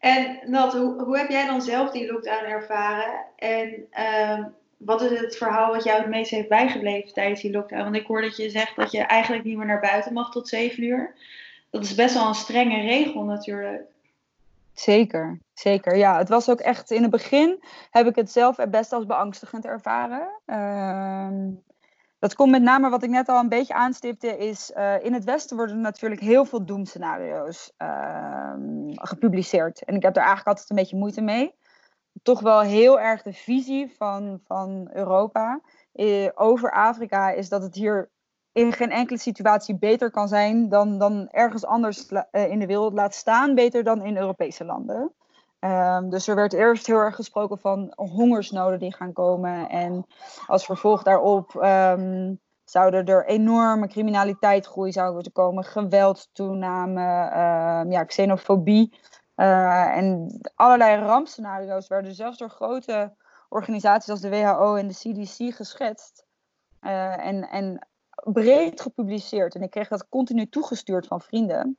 En 0.00 0.38
Nat, 0.46 0.72
hoe, 0.72 1.02
hoe 1.02 1.18
heb 1.18 1.30
jij 1.30 1.46
dan 1.46 1.62
zelf 1.62 1.90
die 1.90 2.12
lockdown 2.12 2.44
ervaren? 2.44 3.24
En 3.36 3.86
ehm, 3.90 4.44
wat 4.76 5.02
is 5.02 5.20
het 5.20 5.36
verhaal 5.36 5.72
wat 5.72 5.84
jou 5.84 6.00
het 6.00 6.08
meest 6.08 6.30
heeft 6.30 6.48
bijgebleven 6.48 7.12
tijdens 7.12 7.40
die 7.40 7.50
lockdown? 7.50 7.82
Want 7.82 7.96
ik 7.96 8.06
hoor 8.06 8.22
dat 8.22 8.36
je 8.36 8.50
zegt 8.50 8.76
dat 8.76 8.90
je 8.90 9.00
eigenlijk 9.00 9.44
niet 9.44 9.56
meer 9.56 9.66
naar 9.66 9.80
buiten 9.80 10.12
mag 10.12 10.30
tot 10.30 10.48
7 10.48 10.82
uur. 10.82 11.14
Dat 11.70 11.84
is 11.84 11.94
best 11.94 12.14
wel 12.14 12.26
een 12.26 12.34
strenge 12.34 12.80
regel 12.80 13.22
natuurlijk. 13.22 13.82
Zeker, 14.72 15.40
zeker. 15.54 15.96
Ja, 15.96 16.18
het 16.18 16.28
was 16.28 16.50
ook 16.50 16.60
echt 16.60 16.90
in 16.90 17.02
het 17.02 17.10
begin 17.10 17.62
heb 17.90 18.06
ik 18.06 18.16
het 18.16 18.30
zelf 18.30 18.56
best 18.70 18.92
als 18.92 19.06
beangstigend 19.06 19.64
ervaren. 19.64 20.28
Ehm, 20.46 21.48
Dat 22.26 22.34
komt 22.34 22.50
met 22.50 22.62
name 22.62 22.90
wat 22.90 23.02
ik 23.02 23.10
net 23.10 23.28
al 23.28 23.38
een 23.38 23.48
beetje 23.48 23.74
aanstipte, 23.74 24.38
is 24.38 24.72
uh, 24.76 25.04
in 25.04 25.12
het 25.12 25.24
Westen 25.24 25.56
worden 25.56 25.80
natuurlijk 25.80 26.20
heel 26.20 26.44
veel 26.44 26.64
doemscenario's 26.64 27.72
uh, 27.78 28.52
gepubliceerd. 28.88 29.84
En 29.84 29.94
ik 29.94 30.02
heb 30.02 30.14
daar 30.14 30.24
eigenlijk 30.24 30.46
altijd 30.46 30.70
een 30.70 30.76
beetje 30.76 30.96
moeite 30.96 31.20
mee. 31.20 31.54
Toch 32.22 32.40
wel 32.40 32.60
heel 32.60 33.00
erg 33.00 33.22
de 33.22 33.32
visie 33.32 33.94
van, 33.96 34.40
van 34.44 34.90
Europa 34.92 35.60
uh, 35.94 36.28
over 36.34 36.72
Afrika 36.72 37.30
is 37.30 37.48
dat 37.48 37.62
het 37.62 37.74
hier 37.74 38.10
in 38.52 38.72
geen 38.72 38.90
enkele 38.90 39.18
situatie 39.18 39.78
beter 39.78 40.10
kan 40.10 40.28
zijn 40.28 40.68
dan, 40.68 40.98
dan 40.98 41.28
ergens 41.30 41.64
anders 41.64 42.06
eh, 42.06 42.50
in 42.50 42.58
de 42.58 42.66
wereld 42.66 42.92
laat 42.92 43.14
staan, 43.14 43.54
beter 43.54 43.84
dan 43.84 44.04
in 44.04 44.16
Europese 44.16 44.64
landen. 44.64 45.12
Um, 45.60 46.10
dus 46.10 46.28
er 46.28 46.34
werd 46.34 46.52
eerst 46.52 46.86
heel 46.86 46.98
erg 46.98 47.14
gesproken 47.14 47.58
van 47.58 47.92
hongersnoden 47.94 48.78
die 48.78 48.94
gaan 48.94 49.12
komen. 49.12 49.68
En 49.68 50.06
als 50.46 50.64
vervolg 50.64 51.02
daarop 51.02 51.54
um, 51.54 52.40
zouden 52.64 53.06
er 53.06 53.26
enorme 53.26 53.88
criminaliteitgroei 53.88 54.92
zouden 54.92 55.32
komen, 55.32 55.64
geweldtoename, 55.64 57.02
um, 57.82 57.90
ja, 57.92 58.04
xenofobie. 58.04 58.98
Uh, 59.36 59.96
en 59.96 60.40
allerlei 60.54 61.02
rampscenario's 61.02 61.88
werden 61.88 62.14
zelfs 62.14 62.38
door 62.38 62.50
grote 62.50 63.14
organisaties 63.48 64.10
als 64.10 64.20
de 64.20 64.28
WHO 64.28 64.74
en 64.74 64.86
de 64.86 64.94
CDC 64.94 65.54
geschetst. 65.54 66.26
Uh, 66.80 67.26
en, 67.26 67.48
en 67.48 67.86
breed 68.24 68.80
gepubliceerd. 68.80 69.54
En 69.54 69.62
ik 69.62 69.70
kreeg 69.70 69.88
dat 69.88 70.08
continu 70.08 70.48
toegestuurd 70.48 71.06
van 71.06 71.20
vrienden. 71.20 71.78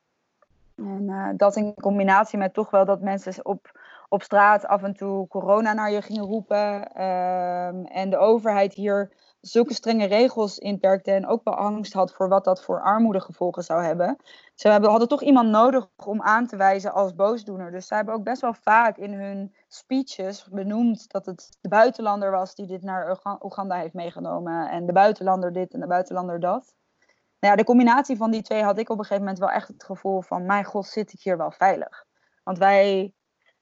En 0.78 1.02
uh, 1.02 1.28
dat 1.36 1.56
in 1.56 1.74
combinatie 1.74 2.38
met 2.38 2.54
toch 2.54 2.70
wel 2.70 2.84
dat 2.84 3.00
mensen 3.00 3.44
op, 3.44 3.80
op 4.08 4.22
straat 4.22 4.66
af 4.66 4.82
en 4.82 4.94
toe 4.94 5.26
corona 5.28 5.72
naar 5.72 5.90
je 5.90 6.02
gingen 6.02 6.24
roepen. 6.24 6.90
Uh, 6.96 7.96
en 7.96 8.10
de 8.10 8.16
overheid 8.16 8.74
hier 8.74 9.12
zulke 9.40 9.74
strenge 9.74 10.06
regels 10.06 10.58
inperkte 10.58 11.10
en 11.10 11.26
ook 11.26 11.44
wel 11.44 11.54
angst 11.54 11.92
had 11.92 12.12
voor 12.12 12.28
wat 12.28 12.44
dat 12.44 12.62
voor 12.62 12.82
armoedegevolgen 12.82 13.62
zou 13.62 13.82
hebben. 13.82 14.16
Ze 14.54 14.68
hebben, 14.68 14.90
hadden 14.90 15.08
toch 15.08 15.22
iemand 15.22 15.48
nodig 15.48 15.88
om 16.04 16.22
aan 16.22 16.46
te 16.46 16.56
wijzen 16.56 16.92
als 16.92 17.14
boosdoener. 17.14 17.70
Dus 17.70 17.86
zij 17.86 17.96
hebben 17.96 18.14
ook 18.14 18.24
best 18.24 18.40
wel 18.40 18.54
vaak 18.54 18.96
in 18.96 19.12
hun 19.12 19.54
speeches 19.68 20.48
benoemd 20.50 21.10
dat 21.10 21.26
het 21.26 21.56
de 21.60 21.68
buitenlander 21.68 22.30
was 22.30 22.54
die 22.54 22.66
dit 22.66 22.82
naar 22.82 23.18
Oeganda 23.42 23.76
heeft 23.76 23.94
meegenomen. 23.94 24.70
En 24.70 24.86
de 24.86 24.92
buitenlander 24.92 25.52
dit 25.52 25.74
en 25.74 25.80
de 25.80 25.86
buitenlander 25.86 26.40
dat. 26.40 26.74
Nou 27.40 27.52
ja, 27.52 27.56
de 27.56 27.64
combinatie 27.64 28.16
van 28.16 28.30
die 28.30 28.42
twee 28.42 28.62
had 28.62 28.78
ik 28.78 28.88
op 28.88 28.98
een 28.98 29.04
gegeven 29.04 29.22
moment 29.22 29.38
wel 29.38 29.50
echt 29.50 29.68
het 29.68 29.84
gevoel 29.84 30.22
van: 30.22 30.46
mijn 30.46 30.64
god, 30.64 30.86
zit 30.86 31.12
ik 31.12 31.20
hier 31.20 31.36
wel 31.36 31.50
veilig? 31.50 32.04
Want 32.44 32.58
wij 32.58 33.12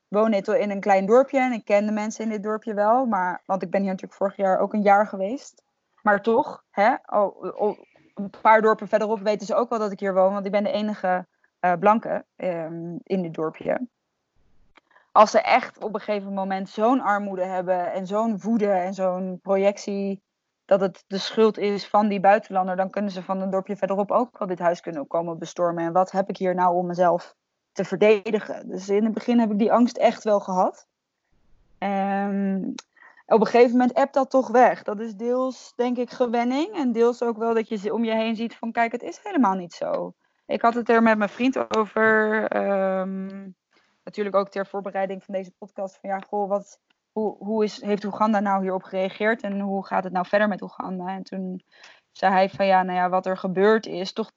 wonen 0.09 0.61
in 0.61 0.71
een 0.71 0.80
klein 0.80 1.06
dorpje 1.06 1.40
en 1.40 1.52
ik 1.52 1.64
ken 1.64 1.87
de 1.87 1.92
mensen 1.92 2.25
in 2.25 2.30
dit 2.30 2.42
dorpje 2.42 2.75
wel. 2.75 3.06
Maar, 3.06 3.42
want 3.47 3.62
ik 3.62 3.71
ben 3.71 3.80
hier 3.80 3.90
natuurlijk 3.90 4.18
vorig 4.18 4.37
jaar 4.37 4.59
ook 4.59 4.73
een 4.73 4.83
jaar 4.83 5.06
geweest. 5.06 5.62
Maar 6.02 6.23
toch, 6.23 6.64
hè, 6.71 6.95
oh, 7.06 7.78
een 8.14 8.30
paar 8.40 8.62
dorpen 8.62 8.88
verderop 8.88 9.21
weten 9.21 9.47
ze 9.47 9.54
ook 9.54 9.68
wel 9.68 9.78
dat 9.78 9.92
ik 9.92 10.00
hier 10.00 10.14
woon, 10.14 10.33
want 10.33 10.47
ik 10.47 10.52
ben 10.52 10.64
de 10.64 10.71
enige 10.71 11.26
uh, 11.61 11.73
blanke 11.73 12.25
um, 12.37 12.99
in 13.02 13.23
dit 13.23 13.35
dorpje. 13.35 13.87
Als 15.12 15.30
ze 15.30 15.40
echt 15.40 15.78
op 15.78 15.95
een 15.95 16.00
gegeven 16.00 16.33
moment 16.33 16.68
zo'n 16.68 17.00
armoede 17.00 17.45
hebben 17.45 17.92
en 17.92 18.06
zo'n 18.06 18.40
woede 18.40 18.71
en 18.71 18.95
zo'n 18.95 19.38
projectie 19.42 20.23
dat 20.66 20.80
het 20.80 21.04
de 21.06 21.18
schuld 21.18 21.58
is 21.58 21.87
van 21.87 22.08
die 22.08 22.20
buitenlander, 22.20 22.76
dan 22.76 22.90
kunnen 22.90 23.11
ze 23.11 23.23
van 23.23 23.40
een 23.40 23.50
dorpje 23.50 23.76
verderop 23.76 24.11
ook 24.11 24.38
wel 24.38 24.49
dit 24.49 24.58
huis 24.58 24.80
kunnen 24.80 25.06
komen 25.06 25.38
bestormen. 25.38 25.85
En 25.85 25.92
wat 25.92 26.11
heb 26.11 26.28
ik 26.28 26.37
hier 26.37 26.54
nou 26.54 26.76
om 26.76 26.87
mezelf 26.87 27.35
te 27.73 27.85
verdedigen? 27.85 28.68
Dus 28.68 28.88
in 28.88 29.04
het 29.04 29.14
begin 29.14 29.38
heb 29.38 29.50
ik 29.50 29.58
die 29.58 29.73
angst 29.73 29.96
echt 29.96 30.25
wel 30.25 30.40
gehad. 30.40 30.87
Um, 31.78 32.75
op 33.26 33.40
een 33.40 33.46
gegeven 33.46 33.70
moment 33.70 33.94
appt 33.94 34.14
dat 34.14 34.30
toch 34.30 34.49
weg. 34.49 34.82
Dat 34.82 35.00
is 35.00 35.14
deels, 35.14 35.73
denk 35.76 35.96
ik, 35.96 36.11
gewenning. 36.11 36.75
En 36.75 36.92
deels 36.92 37.23
ook 37.23 37.37
wel 37.37 37.54
dat 37.54 37.68
je 37.68 37.94
om 37.94 38.04
je 38.04 38.14
heen 38.14 38.37
ziet 38.37 38.54
van, 38.54 38.73
kijk, 38.73 38.92
het 38.92 39.02
is 39.02 39.20
helemaal 39.23 39.54
niet 39.54 39.73
zo. 39.73 40.14
Ik 40.46 40.62
had 40.62 40.75
het 40.75 40.88
er 40.88 41.02
met 41.02 41.18
mijn 41.18 41.30
vriend 41.30 41.76
over. 41.76 42.42
Um, 42.56 43.54
natuurlijk 44.04 44.37
ook 44.37 44.49
ter 44.49 44.66
voorbereiding 44.66 45.25
van 45.25 45.35
deze 45.35 45.52
podcast. 45.58 45.99
Van 46.00 46.11
ja, 46.11 46.18
goh, 46.18 46.49
wat, 46.49 46.80
hoe, 47.16 47.37
hoe 47.38 47.64
is, 47.64 47.82
heeft 47.82 48.04
Oeganda 48.04 48.40
nou 48.40 48.62
hierop 48.62 48.82
gereageerd? 48.82 49.42
En 49.42 49.61
hoe 49.61 49.87
gaat 49.87 50.04
het 50.04 50.12
nou 50.12 50.26
verder 50.26 50.49
met 50.49 50.62
Oeganda? 50.62 51.06
En 51.06 51.23
toen 51.23 51.62
zei 52.12 52.32
hij 52.32 52.49
van 52.49 52.66
ja, 52.66 52.82
nou 52.82 52.99
ja, 52.99 53.08
wat 53.08 53.26
er 53.26 53.37
gebeurd 53.37 53.87
is, 53.87 54.12
toch 54.12 54.30
80% 54.32 54.35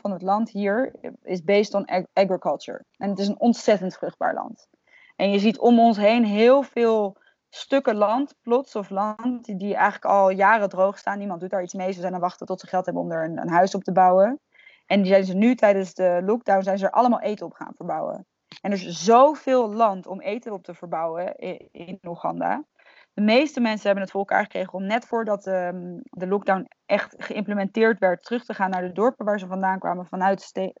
van 0.00 0.10
het 0.10 0.22
land 0.22 0.50
hier 0.50 0.92
is 1.22 1.44
based 1.44 1.74
on 1.74 1.84
ag 1.84 2.02
agriculture. 2.12 2.84
En 2.96 3.10
het 3.10 3.18
is 3.18 3.28
een 3.28 3.40
ontzettend 3.40 3.96
vruchtbaar 3.96 4.34
land. 4.34 4.68
En 5.16 5.30
je 5.30 5.38
ziet 5.38 5.58
om 5.58 5.80
ons 5.80 5.96
heen 5.96 6.24
heel 6.24 6.62
veel 6.62 7.16
stukken 7.48 7.96
land, 7.96 8.34
plots 8.42 8.76
of 8.76 8.90
land, 8.90 9.44
die, 9.44 9.56
die 9.56 9.74
eigenlijk 9.74 10.04
al 10.04 10.30
jaren 10.30 10.68
droog 10.68 10.98
staan. 10.98 11.18
Niemand 11.18 11.40
doet 11.40 11.50
daar 11.50 11.62
iets 11.62 11.74
mee. 11.74 11.92
Ze 11.92 12.00
zijn 12.00 12.14
aan 12.14 12.20
wachten 12.20 12.46
tot 12.46 12.60
ze 12.60 12.66
geld 12.66 12.84
hebben 12.84 13.02
om 13.02 13.12
er 13.12 13.24
een, 13.24 13.38
een, 13.38 13.50
huis 13.50 13.74
op 13.74 13.82
te 13.84 13.92
bouwen. 13.92 14.40
En 14.86 15.02
die 15.02 15.12
zijn 15.12 15.24
ze 15.24 15.34
nu 15.34 15.54
tijdens 15.54 15.94
de 15.94 16.20
lockdown 16.24 16.62
zijn 16.62 16.78
ze 16.78 16.84
er 16.84 16.90
allemaal 16.90 17.20
eten 17.20 17.46
op 17.46 17.52
gaan 17.52 17.72
verbouwen. 17.76 18.26
En 18.60 18.70
er 18.70 18.86
is 18.86 19.04
zoveel 19.04 19.72
land 19.72 20.06
om 20.06 20.20
eten 20.20 20.52
op 20.52 20.64
te 20.64 20.74
verbouwen 20.74 21.36
in, 21.36 21.68
in 21.72 21.98
Oeganda. 22.02 22.64
De 23.14 23.22
meeste 23.22 23.60
mensen 23.60 23.84
hebben 23.84 24.02
het 24.02 24.12
voor 24.12 24.20
elkaar 24.20 24.42
gekregen 24.42 24.72
om 24.72 24.86
net 24.86 25.06
voordat 25.06 25.46
um, 25.46 26.00
de 26.02 26.26
lockdown 26.26 26.68
echt 26.86 27.14
geïmplementeerd 27.18 27.98
werd, 27.98 28.22
terug 28.22 28.44
te 28.44 28.54
gaan 28.54 28.70
naar 28.70 28.82
de 28.82 28.92
dorpen 28.92 29.24
waar 29.24 29.38
ze 29.38 29.46
vandaan 29.46 29.78
kwamen 29.78 30.06
vanuit 30.06 30.72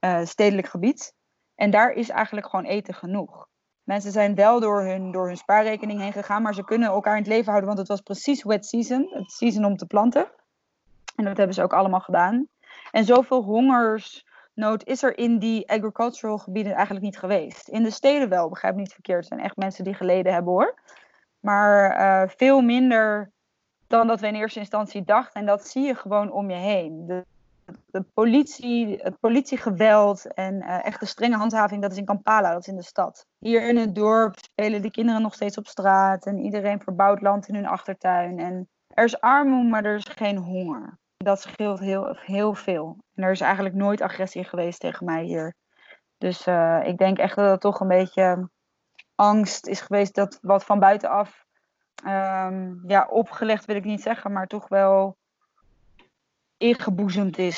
uh, 0.00 0.24
stedelijk 0.24 0.66
gebied. 0.66 1.14
En 1.54 1.70
daar 1.70 1.90
is 1.90 2.08
eigenlijk 2.08 2.48
gewoon 2.48 2.64
eten 2.64 2.94
genoeg. 2.94 3.48
Mensen 3.82 4.12
zijn 4.12 4.34
wel 4.34 4.60
door 4.60 4.82
hun, 4.82 5.12
door 5.12 5.26
hun 5.26 5.36
spaarrekening 5.36 6.00
heen 6.00 6.12
gegaan, 6.12 6.42
maar 6.42 6.54
ze 6.54 6.64
kunnen 6.64 6.88
elkaar 6.88 7.16
in 7.16 7.22
het 7.22 7.30
leven 7.30 7.46
houden, 7.46 7.66
want 7.66 7.78
het 7.78 7.88
was 7.88 8.00
precies 8.00 8.42
wet 8.42 8.66
season, 8.66 9.08
het 9.10 9.30
season 9.30 9.64
om 9.64 9.76
te 9.76 9.86
planten. 9.86 10.30
En 11.16 11.24
dat 11.24 11.36
hebben 11.36 11.54
ze 11.54 11.62
ook 11.62 11.72
allemaal 11.72 12.00
gedaan. 12.00 12.48
En 12.90 13.04
zoveel 13.04 13.42
hongersnood 14.54 14.84
is 14.84 15.02
er 15.02 15.18
in 15.18 15.38
die 15.38 15.70
agricultural 15.70 16.38
gebieden 16.38 16.72
eigenlijk 16.72 17.04
niet 17.04 17.18
geweest. 17.18 17.68
In 17.68 17.82
de 17.82 17.90
steden 17.90 18.28
wel, 18.28 18.48
begrijp 18.48 18.74
niet 18.74 18.92
verkeerd. 18.92 19.18
Er 19.18 19.24
zijn 19.24 19.40
echt 19.40 19.56
mensen 19.56 19.84
die 19.84 19.94
geleden 19.94 20.32
hebben 20.32 20.52
hoor. 20.52 20.74
Maar 21.40 22.00
uh, 22.00 22.28
veel 22.36 22.60
minder 22.60 23.30
dan 23.86 24.06
dat 24.06 24.20
we 24.20 24.26
in 24.26 24.34
eerste 24.34 24.58
instantie 24.58 25.04
dachten. 25.04 25.40
En 25.40 25.46
dat 25.46 25.66
zie 25.66 25.82
je 25.82 25.94
gewoon 25.94 26.32
om 26.32 26.50
je 26.50 26.56
heen. 26.56 27.06
De, 27.06 27.24
de 27.86 28.02
politie, 28.02 28.98
het 29.02 29.20
politiegeweld 29.20 30.34
en 30.34 30.54
uh, 30.54 30.84
echt 30.84 31.00
de 31.00 31.06
strenge 31.06 31.36
handhaving, 31.36 31.82
dat 31.82 31.92
is 31.92 31.98
in 31.98 32.04
Kampala, 32.04 32.52
dat 32.52 32.60
is 32.60 32.68
in 32.68 32.76
de 32.76 32.82
stad. 32.82 33.26
Hier 33.38 33.68
in 33.68 33.76
het 33.76 33.94
dorp 33.94 34.38
spelen 34.38 34.82
de 34.82 34.90
kinderen 34.90 35.22
nog 35.22 35.34
steeds 35.34 35.58
op 35.58 35.66
straat 35.66 36.26
en 36.26 36.38
iedereen 36.38 36.80
verbouwt 36.80 37.20
land 37.20 37.48
in 37.48 37.54
hun 37.54 37.66
achtertuin. 37.66 38.38
En 38.38 38.68
er 38.88 39.04
is 39.04 39.20
armoede, 39.20 39.68
maar 39.68 39.84
er 39.84 39.96
is 39.96 40.08
geen 40.14 40.36
honger. 40.36 40.98
Dat 41.16 41.40
scheelt 41.40 41.78
heel, 41.78 42.16
heel 42.20 42.54
veel. 42.54 42.96
En 43.14 43.22
er 43.22 43.30
is 43.30 43.40
eigenlijk 43.40 43.74
nooit 43.74 44.00
agressie 44.00 44.44
geweest 44.44 44.80
tegen 44.80 45.06
mij 45.06 45.24
hier. 45.24 45.54
Dus 46.18 46.46
uh, 46.46 46.80
ik 46.84 46.98
denk 46.98 47.18
echt 47.18 47.36
dat 47.36 47.50
het 47.50 47.60
toch 47.60 47.80
een 47.80 47.88
beetje 47.88 48.48
angst 49.14 49.66
is 49.66 49.80
geweest 49.80 50.14
dat 50.14 50.38
wat 50.42 50.64
van 50.64 50.78
buitenaf 50.78 51.44
um, 52.06 52.82
ja, 52.86 53.06
opgelegd 53.10 53.64
wil 53.64 53.76
ik 53.76 53.84
niet 53.84 54.02
zeggen, 54.02 54.32
maar 54.32 54.46
toch 54.46 54.68
wel 54.68 55.16
ingeboezemd 56.56 57.38
is. 57.38 57.56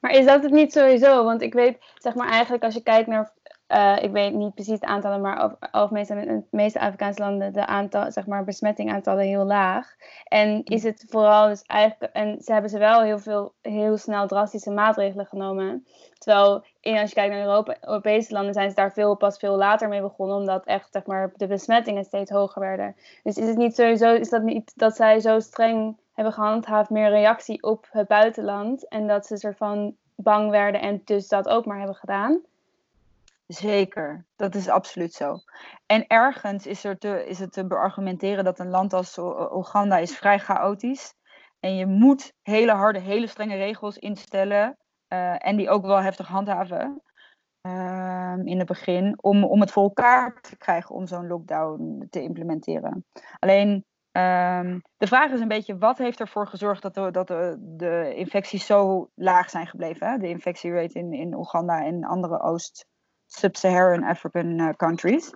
Maar 0.00 0.10
is 0.10 0.24
dat 0.24 0.42
het 0.42 0.52
niet 0.52 0.72
sowieso? 0.72 1.24
Want 1.24 1.42
ik 1.42 1.52
weet, 1.52 1.92
zeg 1.94 2.14
maar 2.14 2.28
eigenlijk 2.28 2.64
als 2.64 2.74
je 2.74 2.82
kijkt 2.82 3.08
naar, 3.08 3.32
uh, 3.72 4.02
ik 4.02 4.10
weet 4.10 4.34
niet 4.34 4.54
precies 4.54 4.80
de 4.80 4.86
aantallen, 4.86 5.20
maar 5.20 5.44
over, 5.44 5.56
algemeen 5.70 6.06
zijn 6.06 6.28
in 6.28 6.36
de 6.36 6.56
meeste 6.56 6.80
Afrikaanse 6.80 7.20
landen 7.20 7.52
de 7.52 7.66
aantal, 7.66 8.12
zeg 8.12 8.26
maar, 8.26 8.44
besmettingaantallen 8.44 9.24
heel 9.24 9.44
laag. 9.44 9.94
En 10.24 10.64
is 10.64 10.82
het 10.82 11.04
vooral 11.08 11.48
dus 11.48 11.62
eigenlijk, 11.62 12.12
en 12.12 12.42
ze 12.42 12.52
hebben 12.52 12.70
ze 12.70 12.78
wel 12.78 13.02
heel 13.02 13.18
veel, 13.18 13.54
heel 13.60 13.96
snel 13.96 14.26
drastische 14.26 14.70
maatregelen 14.70 15.26
genomen. 15.26 15.86
Terwijl 16.18 16.64
in, 16.80 16.98
als 16.98 17.08
je 17.08 17.14
kijkt 17.14 17.34
naar 17.34 17.42
Europa, 17.42 17.76
Europese 17.80 18.32
landen 18.32 18.54
zijn 18.54 18.68
ze 18.68 18.76
daar 18.76 18.92
veel, 18.92 19.16
pas 19.16 19.38
veel 19.38 19.56
later 19.56 19.88
mee 19.88 20.00
begonnen, 20.00 20.36
omdat 20.36 20.64
echt, 20.64 20.88
zeg 20.92 21.06
maar, 21.06 21.32
de 21.36 21.46
besmettingen 21.46 22.04
steeds 22.04 22.30
hoger 22.30 22.60
werden. 22.60 22.96
Dus 23.22 23.36
is 23.36 23.48
het 23.48 23.56
niet 23.56 23.76
sowieso, 23.76 24.14
is 24.14 24.30
dat 24.30 24.42
niet 24.42 24.72
dat 24.74 24.96
zij 24.96 25.20
zo 25.20 25.40
streng 25.40 25.96
hebben 26.12 26.32
gehandhaafd 26.32 26.90
meer 26.90 27.10
reactie 27.10 27.62
op 27.62 27.86
het 27.90 28.08
buitenland. 28.08 28.88
En 28.88 29.06
dat 29.06 29.26
ze 29.26 29.38
ervan 29.40 29.96
bang 30.14 30.50
werden 30.50 30.80
en 30.80 31.02
dus 31.04 31.28
dat 31.28 31.48
ook 31.48 31.64
maar 31.64 31.78
hebben 31.78 31.96
gedaan. 31.96 32.40
Zeker, 33.52 34.26
dat 34.36 34.54
is 34.54 34.68
absoluut 34.68 35.12
zo. 35.12 35.36
En 35.86 36.06
ergens 36.06 36.66
is, 36.66 36.84
er 36.84 36.98
te, 36.98 37.26
is 37.26 37.38
het 37.38 37.52
te 37.52 37.66
beargumenteren 37.66 38.44
dat 38.44 38.58
een 38.58 38.70
land 38.70 38.92
als 38.92 39.18
Oeganda 39.52 39.96
is 39.96 40.16
vrij 40.16 40.38
chaotisch. 40.38 41.14
En 41.60 41.76
je 41.76 41.86
moet 41.86 42.32
hele 42.42 42.72
harde, 42.72 42.98
hele 42.98 43.26
strenge 43.26 43.56
regels 43.56 43.98
instellen. 43.98 44.76
Uh, 45.08 45.46
en 45.46 45.56
die 45.56 45.70
ook 45.70 45.86
wel 45.86 46.00
heftig 46.00 46.26
handhaven. 46.26 47.02
Uh, 47.66 48.34
in 48.44 48.58
het 48.58 48.66
begin. 48.66 49.22
Om, 49.22 49.44
om 49.44 49.60
het 49.60 49.70
voor 49.70 49.82
elkaar 49.82 50.40
te 50.40 50.56
krijgen 50.56 50.94
om 50.94 51.06
zo'n 51.06 51.26
lockdown 51.26 52.06
te 52.10 52.22
implementeren. 52.22 53.04
Alleen 53.38 53.84
Um, 54.18 54.82
de 54.96 55.06
vraag 55.06 55.30
is 55.30 55.40
een 55.40 55.48
beetje, 55.48 55.78
wat 55.78 55.98
heeft 55.98 56.20
ervoor 56.20 56.46
gezorgd 56.46 56.82
dat 56.82 56.94
de, 56.94 57.10
dat 57.10 57.28
de, 57.28 57.56
de 57.58 58.14
infecties 58.14 58.66
zo 58.66 59.08
laag 59.14 59.50
zijn 59.50 59.66
gebleven? 59.66 60.10
Hè? 60.10 60.18
De 60.18 60.28
infectierate 60.28 60.98
in, 60.98 61.12
in 61.12 61.34
Oeganda 61.34 61.84
en 61.84 62.04
andere 62.04 62.38
Oost-Sub-Saharan 63.32 64.02
African 64.02 64.58
uh, 64.58 64.68
countries. 64.76 65.32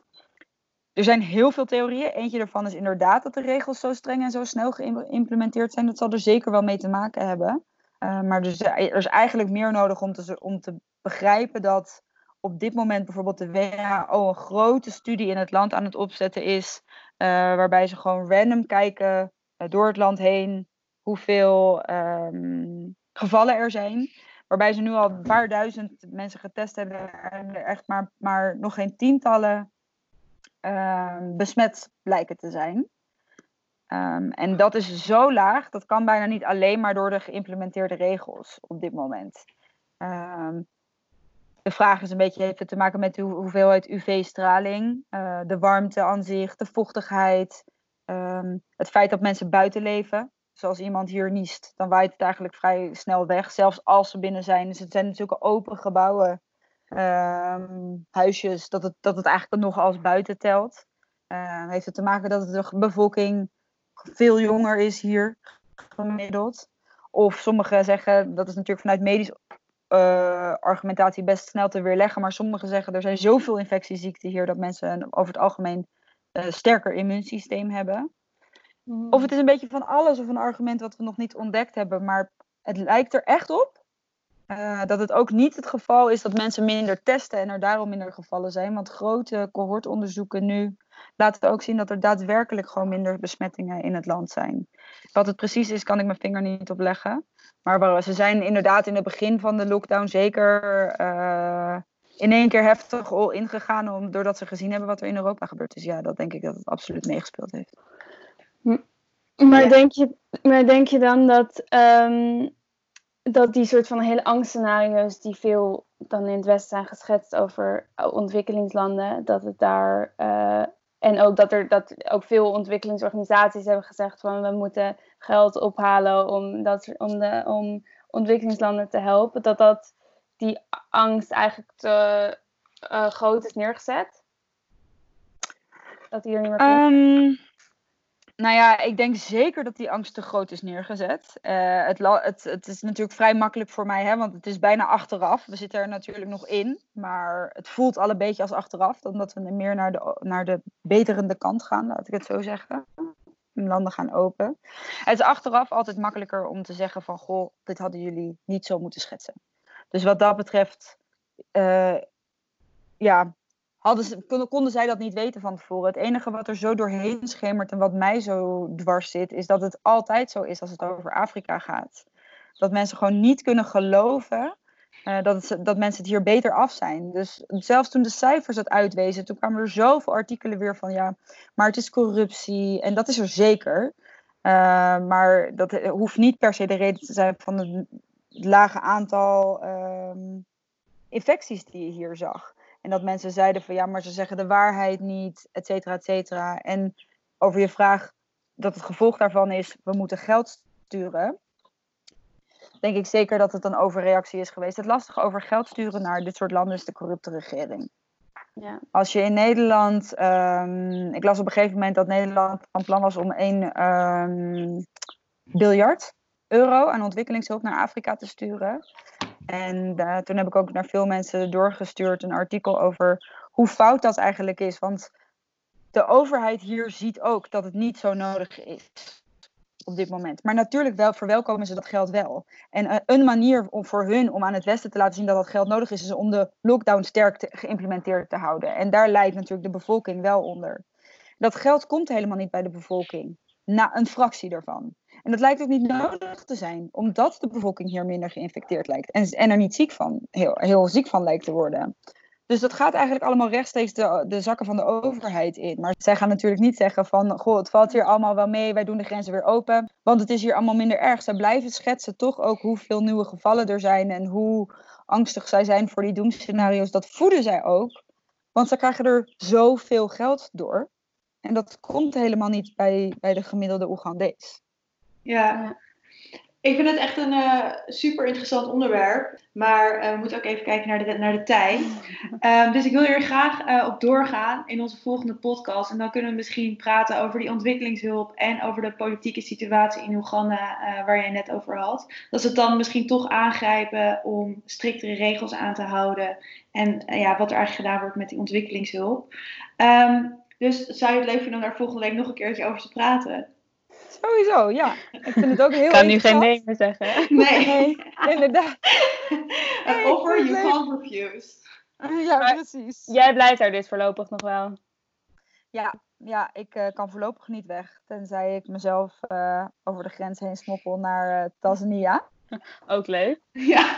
er 0.93 1.05
zijn 1.05 1.21
heel 1.21 1.51
veel 1.51 1.65
theorieën. 1.65 2.11
Eentje 2.11 2.39
daarvan 2.39 2.67
is 2.67 2.75
inderdaad 2.75 3.23
dat 3.23 3.35
de 3.35 3.41
regels 3.41 3.81
zo 3.81 3.93
streng 3.93 4.23
en 4.23 4.31
zo 4.31 4.45
snel 4.45 4.71
geïmplementeerd 4.71 5.73
zijn. 5.73 5.87
Dat 5.87 5.99
zal 5.99 6.11
er 6.11 6.19
zeker 6.19 6.51
wel 6.51 6.63
mee 6.63 6.77
te 6.77 6.89
maken 6.89 7.29
hebben. 7.29 7.65
Uh, 7.99 8.21
maar 8.21 8.43
dus, 8.43 8.61
er 8.61 8.97
is 8.97 9.07
eigenlijk 9.07 9.51
meer 9.51 9.73
nodig 9.73 10.01
om 10.01 10.13
te, 10.13 10.37
om 10.41 10.61
te 10.61 10.81
begrijpen 11.03 11.63
dat 11.63 12.03
op 12.41 12.61
dit 12.61 12.75
moment 12.75 13.05
bijvoorbeeld 13.05 13.39
de 13.39 13.51
WHO 13.51 14.29
een 14.29 14.35
grote 14.35 14.91
studie 14.91 15.29
in 15.29 15.37
het 15.37 15.51
land 15.51 15.73
aan 15.73 15.85
het 15.85 15.95
opzetten 15.95 16.43
is. 16.43 16.83
Waarbij 17.17 17.87
ze 17.87 17.97
gewoon 17.97 18.31
random 18.33 18.67
kijken 18.67 19.33
door 19.69 19.87
het 19.87 19.97
land 19.97 20.19
heen 20.19 20.69
hoeveel 21.03 21.91
um, 21.91 22.97
gevallen 23.13 23.55
er 23.55 23.71
zijn. 23.71 24.11
Waarbij 24.47 24.73
ze 24.73 24.81
nu 24.81 24.91
al 24.91 25.11
een 25.11 25.23
paar 25.23 25.49
duizend 25.49 26.07
mensen 26.11 26.41
getest 26.41 26.77
hebben 26.77 27.13
en 27.31 27.55
er 27.55 27.65
echt 27.65 27.89
maar, 27.89 28.11
maar 28.17 28.59
nog 28.59 28.75
geen 28.75 28.97
tientallen 28.97 29.71
um, 30.61 31.37
besmet 31.37 31.91
blijken 32.03 32.37
te 32.37 32.51
zijn. 32.51 32.77
Um, 33.89 34.31
en 34.31 34.57
dat 34.57 34.75
is 34.75 35.05
zo 35.05 35.33
laag, 35.33 35.69
dat 35.69 35.87
kan 35.87 36.05
bijna 36.05 36.27
niet 36.27 36.45
alleen 36.45 36.81
maar 36.81 36.95
door 36.95 37.11
de 37.11 37.21
geïmplementeerde 37.21 37.95
regels 37.95 38.59
op 38.61 38.81
dit 38.81 38.93
moment. 38.93 39.45
Um, 39.99 40.67
de 41.63 41.71
vraag 41.71 42.03
is 42.03 42.11
een 42.11 42.17
beetje, 42.17 42.43
heeft 42.43 42.69
te 42.69 42.77
maken 42.77 43.01
met 43.01 43.15
de 43.15 43.23
hoeveelheid 43.23 43.89
UV-straling, 43.89 45.05
uh, 45.11 45.41
de 45.47 45.59
warmte 45.59 46.03
aan 46.03 46.23
zich, 46.23 46.57
de 46.57 46.67
vochtigheid, 46.67 47.65
het 48.77 48.91
feit 48.91 49.11
dat 49.11 49.21
mensen 49.21 49.51
buiten 49.51 49.83
leven. 49.83 50.33
Zoals 50.57 50.79
iemand 50.79 51.09
hier 51.09 51.31
niest, 51.31 51.73
dan 51.77 51.89
waait 51.89 52.13
het 52.13 52.21
eigenlijk 52.21 52.55
vrij 52.55 52.95
snel 52.95 53.27
weg, 53.27 53.51
zelfs 53.51 53.85
als 53.85 54.11
ze 54.11 54.19
binnen 54.19 54.45
zijn. 54.45 54.69
Dus 54.69 54.79
het 54.79 54.93
zijn 54.93 55.07
natuurlijk 55.07 55.45
open 55.45 55.77
gebouwen, 55.77 56.43
huisjes, 58.11 58.69
dat 58.69 58.83
het, 58.83 58.95
dat 59.01 59.17
het 59.17 59.27
eigenlijk 59.27 59.63
nog 59.63 59.79
als 59.79 60.01
buiten 60.01 60.39
telt. 60.39 60.87
Uh, 61.29 61.69
heeft 61.69 61.87
het 61.87 61.95
te 61.95 62.03
maken 62.03 62.31
dat 62.31 62.49
de 62.49 62.79
bevolking 62.79 63.51
veel 63.95 64.41
jonger 64.41 64.79
is 64.79 65.01
hier 65.01 65.37
gemiddeld. 65.75 66.69
Of 67.11 67.37
sommigen 67.37 67.85
zeggen, 67.85 68.35
dat 68.35 68.49
is 68.49 68.55
natuurlijk 68.55 68.81
vanuit 68.81 69.01
medisch 69.01 69.31
uh, 69.89 70.55
argumentatie 70.55 71.25
best 71.25 71.49
snel 71.49 71.69
te 71.69 71.83
weerleggen, 71.83 72.23
maar 72.23 72.33
sommigen 72.33 72.69
zeggen 72.69 72.95
er 72.95 73.03
zijn 73.03 73.19
zoveel 73.19 73.59
infectieziekten 73.59 74.31
hier 74.31 74.47
dat 74.47 74.57
mensen 74.57 75.07
over 75.11 75.33
het 75.33 75.43
algemeen 75.43 75.87
een 76.33 76.45
uh, 76.45 76.51
sterker 76.51 76.93
immuunsysteem 76.93 77.71
hebben. 77.71 78.15
Mm. 78.87 79.07
Of 79.11 79.23
het 79.23 79.33
is 79.33 79.39
een 79.39 79.45
beetje 79.45 79.69
van 79.69 79.87
alles 79.87 80.19
of 80.19 80.29
een 80.29 80.37
argument 80.37 80.81
wat 80.81 80.97
we 80.97 81.03
nog 81.03 81.17
niet 81.17 81.35
ontdekt 81.35 81.75
hebben, 81.75 82.05
maar 82.05 82.31
het 82.63 82.77
lijkt 82.77 83.15
er 83.15 83.23
echt 83.23 83.51
op 83.51 83.85
uh, 84.47 84.85
dat 84.85 84.99
het 84.99 85.13
ook 85.13 85.31
niet 85.31 85.57
het 85.57 85.67
geval 85.67 86.09
is 86.09 86.23
dat 86.23 86.33
mensen 86.33 86.65
minder 86.65 87.03
testen 87.03 87.39
en 87.39 87.49
er 87.49 87.61
daarom 87.61 87.89
minder 87.89 88.13
gevallen 88.13 88.53
zijn. 88.53 88.75
Want 88.75 88.89
grote 88.89 89.49
cohortonderzoeken 89.53 90.45
nu 90.45 90.77
laten 91.17 91.51
ook 91.51 91.63
zien 91.63 91.77
dat 91.77 91.91
er 91.91 92.01
daadwerkelijk 92.01 92.69
gewoon 92.69 92.89
minder 92.89 93.19
besmettingen 93.19 93.83
in 93.83 93.95
het 93.95 94.07
land 94.07 94.31
zijn. 94.31 94.69
Wat 95.13 95.27
het 95.27 95.37
precies 95.37 95.71
is, 95.71 95.83
kan 95.83 95.99
ik 95.99 96.07
mijn 96.07 96.19
vinger 96.19 96.43
niet 96.43 96.71
op 96.71 96.81
leggen. 96.81 97.25
Maar 97.63 98.03
ze 98.03 98.13
zijn 98.13 98.43
inderdaad 98.43 98.87
in 98.87 98.95
het 98.95 99.05
begin 99.05 99.41
van 99.41 99.57
de 99.57 99.67
lockdown 99.67 100.07
zeker 100.07 100.95
uh, 101.01 101.77
in 102.17 102.33
één 102.33 102.49
keer 102.49 102.63
heftig 102.63 103.13
al 103.13 103.31
ingegaan, 103.31 103.89
om, 103.89 104.11
doordat 104.11 104.39
ze 104.39 104.47
gezien 104.47 104.71
hebben 104.71 104.89
wat 104.89 105.01
er 105.01 105.07
in 105.07 105.17
Europa 105.17 105.47
gebeurt. 105.47 105.75
Dus 105.75 105.85
ja, 105.85 106.03
dat 106.03 106.17
denk 106.17 106.33
ik 106.33 106.43
dat 106.43 106.55
het 106.55 106.67
absoluut 106.67 107.07
meegespeeld 107.07 107.53
heeft. 107.53 107.77
Maar, 109.37 109.63
ja. 109.63 109.69
denk, 109.69 109.93
je, 109.93 110.17
maar 110.43 110.67
denk 110.67 110.89
je 110.89 110.99
dan 110.99 111.27
dat 111.27 111.65
um, 111.75 112.55
dat 113.33 113.53
die 113.53 113.65
soort 113.65 113.87
van 113.87 114.01
hele 114.01 114.25
angstscenario's 114.25 115.21
die 115.21 115.37
veel 115.37 115.87
dan 115.99 116.27
in 116.27 116.37
het 116.37 116.45
Westen 116.45 116.69
zijn 116.69 116.87
geschetst 116.87 117.37
over 117.37 117.89
ontwikkelingslanden, 118.11 119.25
dat 119.25 119.43
het 119.43 119.59
daar. 119.59 120.13
Uh, 120.17 120.65
en 120.99 121.21
ook 121.21 121.37
dat 121.37 121.53
er 121.53 121.69
dat 121.69 122.11
ook 122.11 122.25
veel 122.25 122.51
ontwikkelingsorganisaties 122.51 123.65
hebben 123.65 123.85
gezegd 123.85 124.21
van 124.21 124.43
we 124.43 124.51
moeten 124.51 124.97
geld 125.19 125.61
ophalen 125.61 126.29
om, 126.29 126.63
dat, 126.63 126.95
om, 126.97 127.19
de, 127.19 127.43
om 127.47 127.85
ontwikkelingslanden 128.11 128.89
te 128.89 128.99
helpen. 128.99 129.43
Dat 129.43 129.59
dat 129.59 129.95
die 130.37 130.59
angst 130.91 131.31
eigenlijk 131.31 131.73
te 131.77 132.39
uh, 132.93 133.07
groot 133.07 133.45
is 133.45 133.53
neergezet. 133.53 134.23
Dat 136.09 136.23
die 136.23 136.35
er 136.35 136.41
niet 136.41 136.51
meer. 136.51 136.61
Um, 136.61 137.39
nou 138.37 138.55
ja, 138.55 138.79
ik 138.79 138.97
denk 138.97 139.17
zeker 139.17 139.65
dat 139.65 139.77
die 139.77 139.91
angst 139.91 140.15
te 140.15 140.23
groot 140.23 140.51
is 140.51 140.63
neergezet. 140.63 141.39
Uh, 141.43 141.87
het, 141.87 142.45
het, 142.45 142.67
is 142.67 142.83
natuurlijk 142.83 143.17
vrij 143.17 143.35
makkelijk 143.35 143.71
voor 143.71 143.87
mij, 143.87 144.05
hè, 144.05 144.17
want 144.17 144.33
het 144.33 144.47
is 144.47 144.59
bijna 144.59 144.87
achteraf. 144.87 145.47
We 145.47 145.57
zitten 145.57 145.81
er 145.81 145.89
natuurlijk 145.89 146.29
nog 146.29 146.47
in, 146.47 146.81
maar 146.93 147.51
het 147.53 147.69
voelt 147.69 147.99
al 147.99 148.11
een 148.11 148.19
beetje 148.19 148.43
als 148.43 148.53
achteraf, 148.53 149.05
omdat 149.05 149.33
we 149.33 149.41
meer 149.41 149.75
naar 149.75 149.93
de, 149.93 150.17
naar 150.21 150.45
de 150.45 150.61
beterende 150.81 151.35
kant 151.35 151.63
gaan, 151.63 151.87
laat 151.87 152.07
ik 152.07 152.13
het 152.13 152.25
zo 152.25 152.43
zeggen. 152.43 152.87
Landen 153.53 153.93
gaan 153.93 154.13
open. 154.13 154.59
Het 155.05 155.19
is 155.19 155.25
achteraf 155.25 155.73
altijd 155.73 155.97
makkelijker 155.97 156.47
om 156.47 156.63
te 156.63 156.73
zeggen 156.73 157.03
van, 157.03 157.19
goh, 157.19 157.51
dit 157.65 157.79
hadden 157.79 158.01
jullie 158.01 158.39
niet 158.45 158.67
zo 158.67 158.79
moeten 158.79 159.01
schetsen. 159.01 159.35
Dus 159.89 160.05
wat 160.05 160.19
dat 160.19 160.37
betreft, 160.37 160.99
uh, 161.53 161.97
ja, 162.97 163.35
konden 164.49 164.73
zij 164.73 164.87
dat 164.87 164.99
niet 164.99 165.15
weten 165.15 165.41
van 165.41 165.57
tevoren. 165.57 165.87
Het 165.87 165.97
enige 165.97 166.31
wat 166.31 166.49
er 166.49 166.57
zo 166.57 166.75
doorheen 166.75 167.29
schemert 167.29 167.73
en 167.73 167.79
wat 167.79 167.93
mij 167.93 168.21
zo 168.21 168.69
dwars 168.77 169.11
zit, 169.11 169.33
is 169.33 169.47
dat 169.47 169.61
het 169.61 169.79
altijd 169.83 170.31
zo 170.31 170.43
is 170.43 170.61
als 170.61 170.71
het 170.71 170.83
over 170.83 171.13
Afrika 171.13 171.59
gaat. 171.59 172.07
Dat 172.55 172.71
mensen 172.71 172.97
gewoon 172.97 173.21
niet 173.21 173.43
kunnen 173.43 173.65
geloven 173.65 174.57
uh, 175.05 175.23
dat, 175.23 175.57
dat 175.61 175.77
mensen 175.77 176.03
het 176.03 176.11
hier 176.11 176.23
beter 176.23 176.53
af 176.53 176.73
zijn. 176.73 177.13
Dus 177.13 177.45
zelfs 177.47 177.89
toen 177.89 178.03
de 178.03 178.11
cijfers 178.11 178.57
dat 178.57 178.69
uitwezen, 178.69 179.25
toen 179.25 179.37
kwamen 179.37 179.61
er 179.61 179.69
zoveel 179.69 180.13
artikelen 180.13 180.59
weer 180.59 180.77
van 180.77 180.93
ja, 180.93 181.15
maar 181.55 181.67
het 181.67 181.77
is 181.77 181.91
corruptie. 181.91 182.81
En 182.81 182.95
dat 182.95 183.09
is 183.09 183.19
er 183.19 183.29
zeker. 183.29 183.93
Uh, 184.43 184.53
maar 184.99 185.51
dat 185.55 185.73
hoeft 185.73 186.17
niet 186.17 186.39
per 186.39 186.55
se 186.55 186.67
de 186.67 186.75
reden 186.75 187.01
te 187.01 187.13
zijn 187.13 187.35
van 187.39 187.59
het 187.59 187.87
lage 188.29 188.81
aantal 188.81 189.65
uh, 189.65 190.11
infecties 191.09 191.65
die 191.65 191.85
je 191.85 191.93
hier 191.93 192.17
zag. 192.17 192.55
En 192.87 192.93
dat 192.93 193.03
mensen 193.03 193.31
zeiden 193.31 193.63
van 193.63 193.75
ja, 193.75 193.87
maar 193.87 194.03
ze 194.03 194.11
zeggen 194.11 194.37
de 194.37 194.47
waarheid 194.47 195.01
niet, 195.01 195.49
et 195.53 195.67
cetera, 195.67 195.95
et 195.95 196.05
cetera. 196.05 196.59
En 196.59 196.95
over 197.39 197.61
je 197.61 197.69
vraag 197.69 198.13
dat 198.55 198.75
het 198.75 198.85
gevolg 198.85 199.17
daarvan 199.17 199.51
is, 199.51 199.77
we 199.85 199.97
moeten 199.97 200.19
geld 200.19 200.63
sturen. 200.85 201.39
Denk 202.81 202.97
ik 202.97 203.07
zeker 203.07 203.39
dat 203.39 203.53
het 203.53 203.65
een 203.65 203.77
overreactie 203.77 204.41
is 204.41 204.51
geweest. 204.51 204.77
Het 204.77 204.87
lastige 204.87 205.21
over 205.21 205.43
geld 205.43 205.69
sturen 205.69 206.03
naar 206.03 206.21
dit 206.21 206.37
soort 206.37 206.51
landen 206.51 206.75
is 206.75 206.85
de 206.85 206.93
corrupte 206.93 207.31
regering. 207.31 207.91
Ja. 208.53 208.81
Als 208.91 209.13
je 209.13 209.21
in 209.21 209.33
Nederland, 209.33 210.21
um, 210.21 211.15
ik 211.15 211.25
las 211.25 211.39
op 211.39 211.47
een 211.47 211.53
gegeven 211.53 211.75
moment 211.75 211.95
dat 211.95 212.07
Nederland 212.07 212.63
van 212.71 212.85
plan 212.85 213.01
was 213.01 213.17
om 213.17 213.33
1 213.33 213.83
um, 213.83 214.87
biljard 215.43 216.13
euro 216.47 216.89
aan 216.89 217.03
ontwikkelingshulp 217.03 217.63
naar 217.63 217.83
Afrika 217.83 218.17
te 218.17 218.27
sturen. 218.27 218.85
En 219.47 219.97
toen 220.25 220.37
heb 220.37 220.47
ik 220.47 220.57
ook 220.57 220.73
naar 220.73 220.85
veel 220.85 221.07
mensen 221.07 221.51
doorgestuurd 221.51 222.23
een 222.23 222.33
artikel 222.33 222.81
over 222.81 223.35
hoe 223.51 223.67
fout 223.67 224.03
dat 224.03 224.17
eigenlijk 224.17 224.61
is. 224.61 224.79
Want 224.79 225.11
de 225.91 226.07
overheid 226.07 226.61
hier 226.61 226.91
ziet 226.91 227.21
ook 227.21 227.51
dat 227.51 227.65
het 227.65 227.75
niet 227.75 227.99
zo 227.99 228.15
nodig 228.15 228.65
is 228.65 228.91
op 229.87 229.97
dit 229.97 230.09
moment. 230.09 230.43
Maar 230.43 230.55
natuurlijk 230.55 230.97
wel 230.97 231.13
verwelkomen 231.13 231.67
ze 231.67 231.75
dat 231.75 231.87
geld 231.87 232.11
wel. 232.11 232.45
En 232.71 232.85
uh, 232.85 232.97
een 233.07 233.25
manier 233.25 233.67
om 233.69 233.85
voor 233.85 234.05
hun 234.05 234.33
om 234.33 234.45
aan 234.45 234.55
het 234.55 234.65
Westen 234.65 234.91
te 234.91 234.99
laten 234.99 235.15
zien 235.15 235.27
dat 235.27 235.37
dat 235.37 235.49
geld 235.49 235.69
nodig 235.69 235.91
is, 235.91 236.03
is 236.03 236.13
om 236.13 236.31
de 236.31 236.51
lockdown 236.61 237.03
sterk 237.03 237.37
te, 237.37 237.49
geïmplementeerd 237.51 238.29
te 238.29 238.37
houden. 238.37 238.75
En 238.75 238.91
daar 238.91 239.09
leidt 239.09 239.35
natuurlijk 239.35 239.63
de 239.63 239.79
bevolking 239.79 240.21
wel 240.21 240.43
onder. 240.43 240.85
Dat 241.39 241.55
geld 241.55 241.87
komt 241.87 242.09
helemaal 242.09 242.37
niet 242.37 242.51
bij 242.51 242.63
de 242.63 242.71
bevolking. 242.71 243.37
Na 243.67 243.97
een 243.97 244.07
fractie 244.07 244.49
daarvan. 244.49 244.95
En 245.23 245.31
dat 245.31 245.41
lijkt 245.41 245.63
ook 245.63 245.69
niet 245.69 245.87
nodig 245.87 246.45
te 246.45 246.55
zijn, 246.55 246.89
omdat 246.91 247.37
de 247.41 247.49
bevolking 247.49 247.91
hier 247.91 248.07
minder 248.07 248.31
geïnfecteerd 248.31 248.87
lijkt. 248.87 249.11
En, 249.11 249.25
en 249.25 249.51
er 249.51 249.57
niet 249.57 249.75
ziek 249.75 249.91
van, 249.91 250.21
heel, 250.31 250.55
heel 250.55 250.87
ziek 250.87 251.07
van 251.07 251.23
lijkt 251.23 251.45
te 251.45 251.53
worden. 251.53 251.97
Dus 252.47 252.61
dat 252.61 252.73
gaat 252.73 252.95
eigenlijk 252.95 253.25
allemaal 253.25 253.49
rechtstreeks 253.49 253.93
de, 253.93 254.41
zakken 254.41 254.67
van 254.67 254.77
de 254.77 254.85
overheid 254.85 255.57
in. 255.57 255.81
Maar 255.81 255.95
zij 255.99 256.17
gaan 256.17 256.29
natuurlijk 256.29 256.63
niet 256.63 256.77
zeggen 256.77 257.07
van, 257.07 257.39
goh, 257.39 257.57
het 257.57 257.71
valt 257.71 257.93
hier 257.93 258.05
allemaal 258.05 258.35
wel 258.35 258.47
mee, 258.47 258.75
wij 258.75 258.85
doen 258.85 258.97
de 258.97 259.05
grenzen 259.05 259.33
weer 259.33 259.45
open. 259.45 259.93
Want 260.03 260.21
het 260.21 260.31
is 260.31 260.43
hier 260.43 260.55
allemaal 260.55 260.75
minder 260.75 260.99
erg. 260.99 261.23
Zij 261.23 261.35
blijven 261.35 261.71
schetsen 261.71 262.17
toch 262.17 262.41
ook 262.41 262.61
hoeveel 262.61 263.01
nieuwe 263.01 263.25
gevallen 263.25 263.67
er 263.67 263.81
zijn 263.81 264.11
en 264.11 264.27
hoe 264.27 264.75
angstig 265.07 265.49
zij 265.49 265.65
zijn 265.65 265.89
voor 265.89 266.03
die 266.03 266.13
doemscenario's. 266.13 266.91
Dat 266.91 267.07
voeden 267.07 267.43
zij 267.43 267.65
ook, 267.65 268.03
want 268.53 268.69
ze 268.69 268.77
krijgen 268.77 269.05
er 269.05 269.35
zoveel 269.37 270.09
geld 270.09 270.49
door. 270.53 270.91
En 271.47 271.55
dat 271.55 271.81
komt 271.81 272.15
helemaal 272.15 272.49
niet 272.49 272.73
bij, 272.77 273.13
bij 273.21 273.35
de 273.35 273.43
gemiddelde 273.43 273.89
Oegandees. 273.89 274.63
Ja. 275.23 275.77
Ik 276.61 276.77
vind 276.77 276.89
het 276.89 276.99
echt 276.99 277.17
een 277.17 277.33
uh, 277.33 277.73
super 277.87 278.27
interessant 278.27 278.67
onderwerp. 278.67 279.41
Maar 279.53 280.03
uh, 280.03 280.11
we 280.11 280.17
moeten 280.17 280.37
ook 280.37 280.45
even 280.45 280.65
kijken 280.65 280.89
naar 280.89 281.05
de, 281.05 281.19
naar 281.19 281.33
de 281.33 281.43
tijd. 281.43 281.81
Um, 282.41 282.73
dus 282.77 282.85
ik 282.85 282.93
wil 282.93 283.05
hier 283.05 283.23
graag 283.23 283.67
uh, 283.67 283.87
op 283.89 284.01
doorgaan 284.01 284.63
in 284.67 284.81
onze 284.81 284.97
volgende 284.97 285.35
podcast. 285.35 285.91
En 285.91 285.99
dan 285.99 286.11
kunnen 286.11 286.31
we 286.31 286.37
misschien 286.37 286.77
praten 286.77 287.21
over 287.21 287.41
die 287.41 287.51
ontwikkelingshulp 287.51 288.33
en 288.35 288.63
over 288.63 288.83
de 288.83 288.93
politieke 288.93 289.41
situatie 289.41 290.03
in 290.03 290.15
Oeganda, 290.15 290.77
waar 291.07 291.17
jij 291.17 291.31
net 291.31 291.51
over 291.51 291.79
had. 291.79 292.13
Dat 292.31 292.41
ze 292.41 292.47
het 292.47 292.57
dan 292.57 292.77
misschien 292.77 293.07
toch 293.07 293.29
aangrijpen 293.29 294.21
om 294.25 294.63
striktere 294.65 295.15
regels 295.15 295.55
aan 295.55 295.75
te 295.75 295.83
houden. 295.83 296.37
En 296.73 297.03
ja, 297.07 297.37
wat 297.39 297.51
er 297.51 297.57
eigenlijk 297.57 297.89
gedaan 297.89 298.01
wordt 298.01 298.17
met 298.17 298.29
die 298.29 298.39
ontwikkelingshulp. 298.39 299.35
Um, 299.77 300.45
Dus 300.59 300.87
zou 300.87 301.13
je 301.13 301.19
het 301.19 301.29
leuk 301.29 301.39
vinden 301.41 301.55
om 301.55 301.61
daar 301.61 301.77
volgende 301.77 302.01
week 302.01 302.13
nog 302.13 302.27
een 302.29 302.35
keertje 302.35 302.65
over 302.65 302.81
te 302.81 302.89
praten? 302.89 303.49
Sowieso, 304.09 304.71
ja. 304.71 304.95
Ik 305.13 305.33
vind 305.33 305.47
het 305.51 305.63
ook 305.63 305.73
heel 305.81 305.85
Ik 305.85 305.91
kan 305.93 306.07
nu 306.07 306.19
geen 306.19 306.39
nee 306.39 306.63
meer 306.65 306.77
zeggen. 306.77 307.07
Nee. 307.37 307.67
Nee, 307.67 307.97
inderdaad. 308.35 308.77
An 309.87 309.99
ik 310.01 310.07
offer 310.07 310.45
you 310.47 310.71
can't 310.71 311.03
refuse. 311.03 311.55
Ja, 311.99 312.39
Maar- 312.39 312.55
precies. 312.55 313.03
Jij 313.07 313.33
blijft 313.35 313.59
daar 313.59 313.71
dus 313.71 313.89
voorlopig 313.89 314.31
nog 314.31 314.41
wel. 314.41 314.77
Ja, 315.71 315.95
ja 316.17 316.51
ik 316.53 316.75
eh, 316.75 316.89
kan 316.93 317.11
voorlopig 317.11 317.49
niet 317.49 317.67
weg. 317.67 318.01
Tenzij 318.07 318.57
ik 318.57 318.69
mezelf 318.69 319.19
eh, 319.21 319.67
over 319.85 320.03
de 320.03 320.09
grens 320.09 320.41
heen 320.41 320.57
smokkel 320.57 320.97
naar 320.97 321.45
eh, 321.45 321.51
Tanzania. 321.61 322.29
Ook 322.87 323.07
leuk. 323.07 323.41
Ja, 323.53 323.97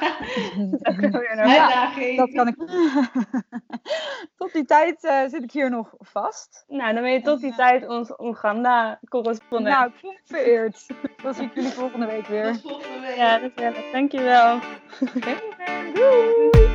we 0.80 1.08
weer 1.10 1.36
naar. 1.36 2.16
Dat 2.16 2.32
kan 2.32 2.48
ik. 2.48 2.56
Tot 4.38 4.52
die 4.52 4.64
tijd 4.64 5.04
eh, 5.04 5.28
zit 5.28 5.42
ik 5.42 5.52
hier 5.52 5.70
nog 5.70 5.94
vast. 5.98 6.64
Nou, 6.68 6.94
dan 6.94 7.02
ben 7.02 7.12
je 7.12 7.20
tot 7.20 7.40
die 7.40 7.54
tijd 7.54 7.88
ons 7.88 8.18
Oeganda-correspondent. 8.18 9.76
Nou, 9.76 9.88
ik 9.88 9.94
voel 10.00 10.12
me 10.12 10.20
vereerd. 10.24 10.86
Dan 11.22 11.34
zie 11.34 11.44
ik 11.44 11.54
jullie 11.54 11.70
volgende 11.70 12.06
week 12.06 12.26
weer. 12.26 12.52
Tot 12.52 12.60
volgende 12.60 13.00
week. 13.00 13.16
ja, 13.16 13.38
dat 13.38 13.50
is 13.56 13.62
wel. 13.62 13.72
Dankjewel. 13.92 14.58
Doei! 15.94 16.67